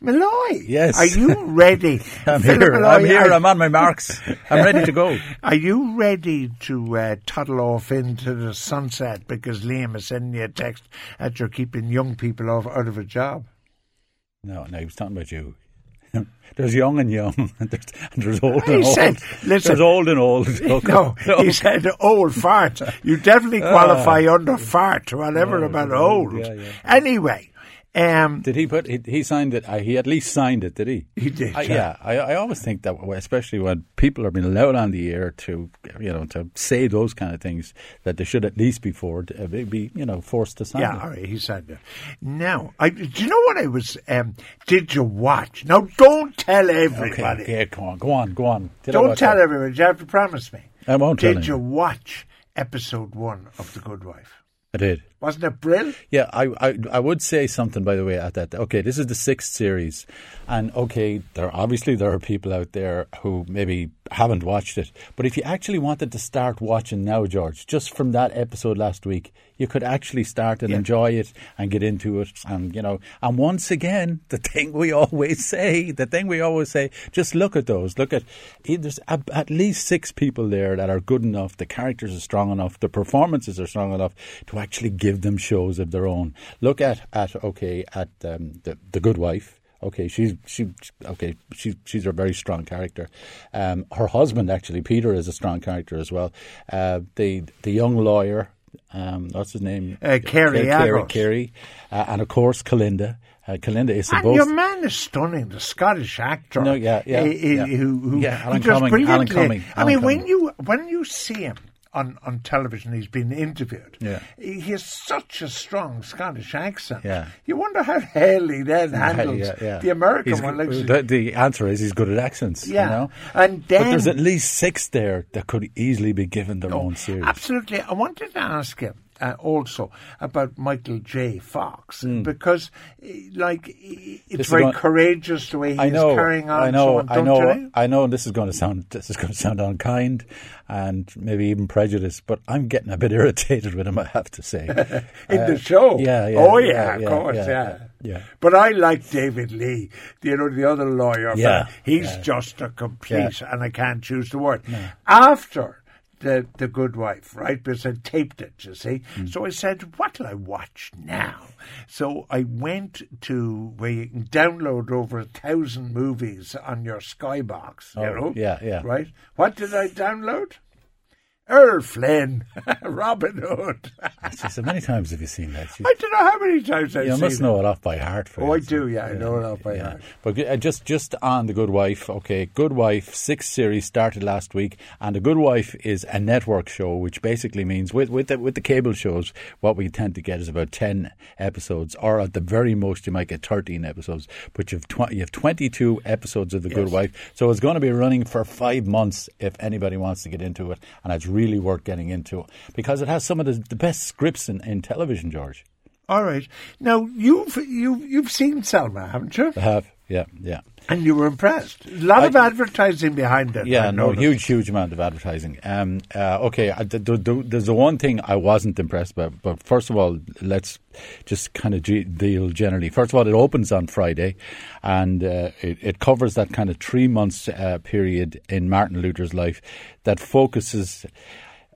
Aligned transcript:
Molloy. 0.00 0.60
Yes. 0.66 0.98
Are 0.98 1.06
you 1.06 1.34
ready? 1.44 2.00
I'm 2.26 2.42
Philip 2.42 2.60
here. 2.60 2.72
Molloy, 2.72 2.86
I'm 2.88 3.04
here. 3.04 3.32
I'm 3.32 3.46
on 3.46 3.58
my 3.58 3.68
marks. 3.68 4.20
I'm 4.50 4.64
ready 4.64 4.84
to 4.84 4.92
go. 4.92 5.18
Are 5.42 5.54
you 5.54 5.96
ready 5.96 6.50
to 6.60 6.96
uh, 6.96 7.16
toddle 7.26 7.60
off 7.60 7.90
into 7.90 8.34
the 8.34 8.52
sunset 8.54 9.26
because 9.26 9.62
Liam 9.62 9.96
is 9.96 10.06
sending 10.06 10.34
you 10.34 10.44
a 10.44 10.48
text 10.48 10.84
that 11.18 11.38
you're 11.38 11.48
keeping 11.48 11.88
young 11.88 12.14
people 12.14 12.50
off, 12.50 12.66
out 12.66 12.88
of 12.88 12.98
a 12.98 13.04
job? 13.04 13.46
No, 14.44 14.64
no, 14.64 14.78
he 14.78 14.84
was 14.84 14.94
talking 14.94 15.16
about 15.16 15.32
you. 15.32 15.54
There's 16.56 16.74
young 16.74 16.98
and 16.98 17.10
young, 17.10 17.34
and 17.58 17.68
there's, 17.70 17.84
and 18.14 18.22
there's 18.22 18.40
old 18.42 18.62
He 18.64 18.74
and 18.74 18.84
old. 18.84 18.94
said, 18.94 19.16
listen- 19.44 19.68
there's 19.68 19.80
old 19.80 20.08
and 20.08 20.18
old. 20.18 20.48
Okay. 20.48 20.92
No, 20.92 21.14
he 21.42 21.52
said 21.52 21.86
old 22.00 22.34
fart. 22.34 22.80
You 23.02 23.18
definitely 23.18 23.60
qualify 23.60 24.26
under 24.32 24.56
fart, 24.56 25.12
whatever 25.12 25.60
Yeah, 25.60 25.66
about 25.66 25.92
old. 25.92 26.32
yeah, 26.38 26.54
yeah. 26.54 26.72
Anyway, 26.84 27.50
um, 27.96 28.42
Did 28.42 28.56
he 28.56 28.66
put? 28.66 28.86
He, 28.86 29.00
he 29.04 29.22
signed 29.22 29.54
it. 29.54 29.66
Uh, 29.68 29.78
he 29.78 29.96
at 29.96 30.06
least 30.06 30.32
signed 30.32 30.62
it. 30.64 30.74
Did 30.74 30.88
he? 30.88 31.06
He 31.16 31.30
did, 31.30 31.56
Uh, 31.56 31.60
yeah. 31.60 31.74
yeah, 31.74 31.96
I, 32.02 32.16
I 32.18 32.34
always 32.34 32.60
think 32.62 32.82
that, 32.82 32.94
especially 33.14 33.58
when 33.58 33.84
people 33.96 34.26
are 34.26 34.30
being 34.30 34.44
allowed 34.46 34.74
on 34.74 34.90
the 34.90 35.10
air 35.12 35.30
to, 35.38 35.70
you 35.98 36.12
know, 36.12 36.26
to 36.26 36.50
say 36.54 36.88
those 36.88 37.14
kind 37.14 37.34
of 37.34 37.40
things, 37.40 37.72
that 38.04 38.18
they 38.18 38.24
should 38.24 38.44
at 38.44 38.56
least 38.58 38.82
be 38.82 38.92
for, 38.92 39.24
uh, 39.40 39.46
be, 39.46 39.90
you 39.94 40.04
know, 40.04 40.20
forced 40.20 40.58
to 40.58 40.64
sign 40.66 40.82
yeah, 40.82 40.96
it. 40.96 41.02
all 41.02 41.08
right, 41.10 41.24
he 41.24 41.38
said 41.38 41.66
that. 41.68 41.78
Now, 42.20 42.74
I, 42.78 42.90
do 42.90 43.04
you 43.24 43.28
know 43.28 43.40
what 43.46 43.56
I 43.58 43.66
was? 43.66 43.96
Um, 44.06 44.34
did 44.66 44.94
you 44.94 45.02
watch? 45.02 45.64
Now, 45.64 45.88
don't 45.96 46.36
tell 46.36 46.68
everybody. 46.70 47.42
Okay, 47.44 47.52
yeah, 47.58 47.64
go 47.64 47.82
on, 47.84 47.98
go 47.98 48.12
on, 48.12 48.34
go 48.34 48.44
on. 48.46 48.70
Did 48.82 48.92
Don't 48.92 49.16
tell 49.16 49.38
it? 49.38 49.42
everybody. 49.42 49.74
You 49.76 49.84
have 49.84 49.98
to 50.00 50.06
promise 50.06 50.52
me. 50.52 50.60
I 50.86 50.96
won't 50.96 51.18
tell 51.18 51.34
Did 51.34 51.46
you 51.46 51.54
anyone. 51.54 51.70
watch 51.72 52.26
episode 52.54 53.14
one 53.14 53.48
of 53.58 53.72
The 53.74 53.80
Good 53.80 54.04
Wife? 54.04 54.42
I 54.76 54.78
did. 54.78 55.02
Wasn't 55.20 55.42
it 55.42 55.58
brilliant? 55.58 55.96
Yeah, 56.10 56.28
I, 56.34 56.52
I 56.60 56.78
I 56.92 57.00
would 57.00 57.22
say 57.22 57.46
something 57.46 57.82
by 57.82 57.96
the 57.96 58.04
way 58.04 58.18
at 58.18 58.34
that. 58.34 58.54
Okay, 58.54 58.82
this 58.82 58.98
is 58.98 59.06
the 59.06 59.14
sixth 59.14 59.50
series, 59.50 60.06
and 60.46 60.70
okay, 60.76 61.22
there 61.32 61.50
obviously 61.56 61.94
there 61.94 62.12
are 62.12 62.18
people 62.18 62.52
out 62.52 62.72
there 62.72 63.06
who 63.22 63.46
maybe 63.48 63.88
haven't 64.12 64.42
watched 64.42 64.78
it. 64.78 64.92
But 65.14 65.26
if 65.26 65.36
you 65.36 65.42
actually 65.42 65.78
wanted 65.78 66.12
to 66.12 66.18
start 66.18 66.60
watching 66.60 67.04
now, 67.04 67.26
George, 67.26 67.66
just 67.66 67.94
from 67.94 68.12
that 68.12 68.36
episode 68.36 68.78
last 68.78 69.06
week, 69.06 69.32
you 69.56 69.66
could 69.66 69.82
actually 69.82 70.24
start 70.24 70.62
and 70.62 70.72
enjoy 70.72 71.12
it 71.12 71.32
and 71.56 71.70
get 71.70 71.82
into 71.82 72.20
it, 72.20 72.30
and 72.46 72.74
you 72.74 72.82
know. 72.82 73.00
And 73.22 73.38
once 73.38 73.70
again, 73.70 74.20
the 74.28 74.38
thing 74.38 74.72
we 74.72 74.92
always 74.92 75.44
say, 75.44 75.90
the 75.90 76.06
thing 76.06 76.26
we 76.26 76.40
always 76.40 76.70
say, 76.70 76.90
just 77.12 77.34
look 77.34 77.56
at 77.56 77.66
those. 77.66 77.98
Look 77.98 78.12
at 78.12 78.22
eh, 78.66 78.76
there's 78.78 79.00
at 79.08 79.50
least 79.50 79.86
six 79.86 80.12
people 80.12 80.48
there 80.48 80.76
that 80.76 80.90
are 80.90 81.00
good 81.00 81.22
enough. 81.22 81.56
The 81.56 81.66
characters 81.66 82.14
are 82.14 82.20
strong 82.20 82.50
enough. 82.50 82.78
The 82.80 82.88
performances 82.88 83.58
are 83.58 83.66
strong 83.66 83.92
enough 83.92 84.14
to 84.46 84.58
actually 84.58 84.90
give 84.90 85.22
them 85.22 85.36
shows 85.36 85.78
of 85.78 85.90
their 85.90 86.06
own. 86.06 86.34
Look 86.60 86.80
at 86.80 87.06
at 87.12 87.34
okay 87.42 87.84
at 87.94 88.10
um, 88.24 88.60
the 88.64 88.78
the 88.92 89.00
Good 89.00 89.18
Wife. 89.18 89.60
Okay, 89.86 90.08
she's 90.08 90.34
she 90.46 90.68
okay 91.04 91.36
she's 91.54 91.76
she's 91.84 92.06
a 92.06 92.12
very 92.12 92.34
strong 92.34 92.64
character. 92.64 93.08
Um, 93.54 93.86
her 93.92 94.08
husband 94.08 94.50
actually 94.50 94.82
Peter 94.82 95.12
is 95.14 95.28
a 95.28 95.32
strong 95.32 95.60
character 95.60 95.96
as 95.96 96.10
well. 96.10 96.32
Uh, 96.72 97.00
the 97.14 97.44
the 97.62 97.70
young 97.70 97.96
lawyer, 97.96 98.48
um, 98.92 99.28
what's 99.30 99.52
his 99.52 99.62
name? 99.62 99.96
Uh, 100.02 100.18
Cary 100.24 100.64
Cary, 100.64 101.04
Cary, 101.06 101.52
uh, 101.92 102.04
and 102.08 102.20
of 102.20 102.28
course 102.28 102.62
Kalinda. 102.62 103.18
Uh, 103.48 103.52
Kalinda 103.58 103.90
is 103.90 104.10
And 104.10 104.18
supposed. 104.18 104.36
your 104.36 104.52
man 104.52 104.84
is 104.84 104.96
stunning, 104.96 105.50
the 105.50 105.60
Scottish 105.60 106.18
actor. 106.18 106.62
No, 106.62 106.74
yeah, 106.74 107.04
yeah, 107.06 107.20
eh, 107.20 107.26
yeah. 107.30 107.64
Who, 107.66 107.96
who, 108.00 108.18
Yeah, 108.20 108.42
Alan 108.44 108.60
Cumming, 108.60 109.06
Alan. 109.08 109.28
Cumming, 109.28 109.62
I 109.76 109.82
Alan 109.82 109.94
mean, 109.94 110.02
when 110.02 110.26
you 110.26 110.50
when 110.64 110.88
you 110.88 111.04
see 111.04 111.42
him 111.44 111.56
on, 111.96 112.18
on 112.24 112.38
television, 112.40 112.92
he's 112.92 113.08
been 113.08 113.32
interviewed. 113.32 113.96
Yeah. 114.00 114.20
he 114.38 114.60
has 114.72 114.84
such 114.84 115.42
a 115.42 115.48
strong 115.48 116.02
Scottish 116.02 116.54
accent. 116.54 117.04
Yeah. 117.04 117.28
you 117.46 117.56
wonder 117.56 117.82
how 117.82 117.98
Haley 117.98 118.62
then 118.62 118.92
handles 118.92 119.38
Yeah, 119.40 119.54
yeah. 119.60 119.78
the 119.78 119.88
American 119.90 120.32
He's 120.32 120.42
one. 120.42 120.58
Like, 120.58 120.68
the, 120.70 121.02
the 121.02 121.34
answer 121.34 121.66
is 121.66 121.80
he's 121.80 121.92
good 121.92 122.08
at 122.08 122.18
accents. 122.18 122.68
Yeah. 122.68 122.84
you 122.84 122.90
know? 122.90 123.10
And 123.34 123.66
but 123.66 123.80
there's 123.80 124.06
at 124.06 124.18
least 124.18 124.54
six 124.54 124.88
there 124.88 125.26
that 125.32 125.46
could 125.48 125.70
easily 125.74 126.12
be 126.12 126.26
given 126.26 126.60
their 126.60 126.74
Oh, 126.74 126.82
own 126.82 126.96
series. 126.96 127.24
Absolutely. 127.24 127.80
I 127.80 127.92
wanted 127.94 128.32
to 128.34 128.38
ask 128.40 128.80
you 128.82 128.94
uh, 129.20 129.34
also 129.38 129.90
about 130.20 130.56
Michael 130.58 130.98
J. 130.98 131.38
Fox 131.38 132.02
Hmm. 132.02 132.22
because, 132.22 132.70
eh, 133.02 133.28
like, 133.34 133.68
it's 133.78 134.36
This 134.36 134.48
very 134.48 134.62
going- 134.62 134.74
courageous 134.74 135.50
the 135.50 135.58
way 135.58 135.70
he's 135.70 135.78
I 135.80 135.88
know, 135.90 136.14
carrying 136.14 136.50
on. 136.50 136.62
I 136.62 136.70
know, 136.70 136.86
so 136.86 136.98
on, 137.00 137.08
I 137.10 137.20
know? 137.22 137.70
I 137.74 137.86
know. 137.86 138.06
This 138.06 138.26
is 138.26 138.32
going 138.32 138.50
to 138.50 138.56
sound 138.56 138.86
this 138.90 139.10
is 139.10 139.16
going 139.16 139.28
to 139.32 139.34
sound 139.38 139.60
unkind 139.60 140.24
and 140.68 141.10
maybe 141.16 141.46
even 141.46 141.68
prejudiced, 141.68 142.26
but 142.26 142.40
I'm 142.48 142.68
getting 142.68 142.90
a 142.92 142.96
bit 142.98 143.12
irritated 143.12 143.74
with 143.74 143.86
him. 143.86 143.98
I 143.98 144.04
have 144.04 144.30
to 144.32 144.42
say. 144.42 144.66
in 145.30 145.38
Uh, 145.40 145.46
the 145.46 145.58
show. 145.58 145.98
yeah, 145.98 146.28
yeah, 146.28 146.38
Oh 146.38 146.58
yeah, 146.58 146.96
yeah, 146.98 147.06
of 147.06 147.08
course, 147.10 147.36
yeah, 147.36 147.46
yeah. 147.46 147.78
yeah. 148.02 148.20
But 148.40 148.54
I 148.54 148.70
like 148.70 149.08
David 149.10 149.52
Lee, 149.52 149.90
you 150.22 150.36
know, 150.36 150.48
the 150.50 150.64
other 150.64 150.84
lawyer. 150.84 151.34
Yeah, 151.36 151.68
he's 151.84 152.06
yeah. 152.06 152.20
just 152.20 152.60
a 152.60 152.68
complete, 152.70 153.40
and 153.42 153.62
I 153.62 153.70
can't 153.70 154.02
choose 154.02 154.30
the 154.30 154.38
word. 154.38 154.62
No. 154.68 154.78
After 155.06 155.82
the 156.20 156.46
the 156.58 156.68
Good 156.68 156.96
Wife, 156.96 157.36
right? 157.36 157.62
Because 157.62 157.84
I 157.86 157.92
taped 158.02 158.40
it, 158.40 158.54
you 158.64 158.74
see. 158.74 159.02
Hmm. 159.14 159.26
So 159.26 159.44
I 159.46 159.50
said, 159.50 159.96
"What'll 159.96 160.26
I 160.26 160.34
watch 160.34 160.90
now?" 160.96 161.48
So 161.86 162.26
I 162.30 162.44
went 162.48 163.02
to 163.22 163.74
where 163.76 163.90
you 163.90 164.06
can 164.08 164.24
download 164.24 164.90
over 164.90 165.18
a 165.18 165.24
thousand 165.24 165.92
movies 165.92 166.54
on 166.54 166.84
your 166.84 166.98
Skybox. 167.00 167.94
You 167.96 168.02
Oh, 168.02 168.14
know, 168.14 168.32
yeah, 168.36 168.58
yeah. 168.62 168.82
Right? 168.84 169.08
What 169.36 169.56
did 169.56 169.74
I 169.74 169.88
download? 169.88 170.52
Errol 171.48 171.80
Flynn, 171.80 172.44
Robin 172.82 173.36
Hood. 173.38 173.92
How 174.20 174.62
many 174.62 174.80
times 174.80 175.12
have 175.12 175.20
you 175.20 175.28
seen 175.28 175.52
that? 175.52 175.68
You, 175.78 175.86
I 175.86 175.94
don't 175.96 176.10
know 176.12 176.18
how 176.18 176.38
many 176.40 176.60
times 176.60 176.96
I've 176.96 177.02
seen. 177.04 177.12
you 177.12 177.12
seen 177.12 177.20
must 177.20 177.40
know 177.40 177.58
it 177.60 177.64
off 177.64 177.80
by 177.80 177.98
heart. 177.98 178.28
For 178.28 178.42
Oh, 178.42 178.52
I 178.52 178.58
do, 178.58 178.88
yeah, 178.88 179.06
I 179.06 179.12
know 179.12 179.38
it 179.38 179.44
off 179.44 179.62
by 179.62 179.78
heart. 179.78 180.02
But 180.22 180.38
uh, 180.40 180.56
just 180.56 180.84
just 180.84 181.14
on 181.22 181.46
the 181.46 181.52
Good 181.52 181.70
Wife, 181.70 182.10
okay, 182.10 182.46
Good 182.46 182.72
Wife 182.72 183.14
sixth 183.14 183.52
series 183.52 183.84
started 183.84 184.24
last 184.24 184.54
week, 184.54 184.76
and 185.00 185.14
the 185.14 185.20
Good 185.20 185.36
Wife 185.38 185.76
is 185.84 186.04
a 186.10 186.18
network 186.18 186.68
show, 186.68 186.96
which 186.96 187.22
basically 187.22 187.64
means 187.64 187.94
with 187.94 188.10
with 188.10 188.26
the, 188.26 188.38
with 188.40 188.56
the 188.56 188.60
cable 188.60 188.92
shows, 188.92 189.32
what 189.60 189.76
we 189.76 189.88
tend 189.88 190.16
to 190.16 190.22
get 190.22 190.40
is 190.40 190.48
about 190.48 190.72
ten 190.72 191.12
episodes, 191.38 191.94
or 191.96 192.18
at 192.18 192.32
the 192.32 192.40
very 192.40 192.74
most 192.74 193.06
you 193.06 193.12
might 193.12 193.28
get 193.28 193.46
thirteen 193.46 193.84
episodes. 193.84 194.26
But 194.52 194.72
you've 194.72 194.88
tw- 194.88 195.12
you 195.12 195.20
have 195.20 195.30
twenty 195.30 195.68
two 195.70 196.00
episodes 196.04 196.54
of 196.54 196.64
the 196.64 196.70
Good 196.70 196.90
Wife, 196.90 197.30
so 197.34 197.50
it's 197.50 197.60
going 197.60 197.74
to 197.74 197.80
be 197.80 197.92
running 197.92 198.24
for 198.24 198.44
five 198.44 198.84
months 198.88 199.28
if 199.38 199.54
anybody 199.60 199.96
wants 199.96 200.24
to 200.24 200.28
get 200.28 200.42
into 200.42 200.72
it, 200.72 200.80
and 201.04 201.12
it's 201.12 201.26
really 201.36 201.58
worth 201.58 201.84
getting 201.84 202.08
into 202.08 202.44
because 202.74 203.02
it 203.02 203.08
has 203.08 203.24
some 203.24 203.40
of 203.40 203.46
the, 203.46 203.52
the 203.68 203.76
best 203.76 204.02
scripts 204.04 204.48
in, 204.48 204.60
in 204.64 204.82
television, 204.82 205.30
George. 205.30 205.64
All 206.08 206.24
right. 206.24 206.46
Now 206.80 207.08
you've 207.16 207.56
you 207.56 207.96
you've 207.96 208.30
seen 208.30 208.62
Selma, 208.62 209.08
haven't 209.08 209.36
you? 209.36 209.52
I 209.56 209.60
have, 209.60 209.90
yeah, 210.08 210.24
yeah. 210.40 210.60
And 210.88 211.02
you 211.02 211.16
were 211.16 211.26
impressed. 211.26 211.84
A 211.86 211.90
lot 211.96 212.22
I- 212.22 212.26
of 212.26 212.36
advertising 212.36 213.14
behind 213.14 213.56
it. 213.56 213.66
Yeah, 213.66 213.88
I 213.88 213.90
no, 213.90 214.12
huge, 214.12 214.44
huge 214.44 214.70
amount 214.70 214.92
of 214.92 215.00
advertising. 215.00 215.58
Um, 215.64 216.00
uh, 216.14 216.38
okay, 216.42 216.70
uh, 216.70 216.84
the, 216.84 217.00
the, 217.00 217.16
the, 217.16 217.42
there's 217.44 217.66
the 217.66 217.74
one 217.74 217.98
thing 217.98 218.20
I 218.22 218.36
wasn't 218.36 218.78
impressed 218.78 219.16
by, 219.16 219.28
but 219.30 219.60
first 219.64 219.90
of 219.90 219.96
all, 219.96 220.20
let's 220.40 220.78
just 221.24 221.54
kind 221.54 221.74
of 221.74 221.82
ge- 221.82 222.06
deal 222.16 222.50
generally. 222.50 222.88
First 222.88 223.10
of 223.12 223.16
all, 223.16 223.26
it 223.26 223.34
opens 223.34 223.72
on 223.72 223.88
Friday, 223.88 224.36
and 224.84 225.24
uh, 225.24 225.50
it, 225.60 225.78
it 225.80 225.98
covers 225.98 226.34
that 226.34 226.52
kind 226.52 226.70
of 226.70 226.76
three 226.76 227.08
months 227.08 227.48
uh, 227.48 227.78
period 227.82 228.40
in 228.48 228.68
Martin 228.70 229.00
Luther's 229.00 229.34
life 229.34 229.60
that 230.04 230.20
focuses 230.20 231.04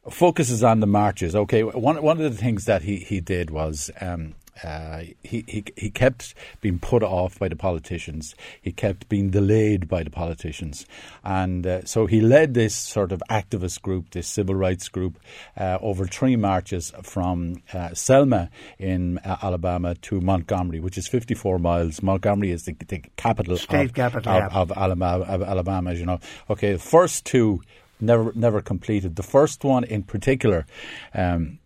focuses 0.08 0.62
on 0.64 0.78
the 0.80 0.86
marches. 0.86 1.34
Okay, 1.34 1.62
one 1.64 2.00
one 2.00 2.20
of 2.20 2.32
the 2.32 2.38
things 2.38 2.64
that 2.66 2.82
he 2.82 2.98
he 2.98 3.20
did 3.20 3.50
was. 3.50 3.90
Um, 4.00 4.34
uh, 4.62 5.04
he, 5.22 5.44
he 5.46 5.64
he 5.76 5.90
kept 5.90 6.34
being 6.60 6.78
put 6.78 7.02
off 7.02 7.38
by 7.38 7.48
the 7.48 7.56
politicians. 7.56 8.34
He 8.60 8.72
kept 8.72 9.08
being 9.08 9.30
delayed 9.30 9.88
by 9.88 10.02
the 10.02 10.10
politicians, 10.10 10.86
and 11.24 11.66
uh, 11.66 11.84
so 11.84 12.06
he 12.06 12.20
led 12.20 12.54
this 12.54 12.74
sort 12.74 13.12
of 13.12 13.22
activist 13.30 13.82
group, 13.82 14.10
this 14.10 14.28
civil 14.28 14.54
rights 14.54 14.88
group, 14.88 15.18
uh, 15.56 15.78
over 15.80 16.06
three 16.06 16.36
marches 16.36 16.92
from 17.02 17.62
uh, 17.72 17.94
Selma 17.94 18.50
in 18.78 19.18
uh, 19.18 19.36
Alabama 19.42 19.94
to 19.96 20.20
Montgomery, 20.20 20.80
which 20.80 20.98
is 20.98 21.08
54 21.08 21.58
miles. 21.58 22.02
Montgomery 22.02 22.50
is 22.50 22.64
the, 22.64 22.76
the 22.88 23.02
capital 23.16 23.56
State 23.56 23.86
of, 23.86 23.94
capital, 23.94 24.32
of, 24.32 24.52
yeah. 24.52 24.58
of 24.58 24.72
Alabama, 24.72 25.24
of 25.24 25.42
Alabama, 25.42 25.90
as 25.90 26.00
you 26.00 26.06
know. 26.06 26.20
Okay, 26.48 26.72
the 26.72 26.78
first 26.78 27.24
two 27.24 27.62
never 28.00 28.32
never 28.34 28.60
completed. 28.60 29.16
The 29.16 29.22
first 29.22 29.64
one 29.64 29.84
in 29.84 30.02
particular. 30.02 30.66
Um, 31.14 31.58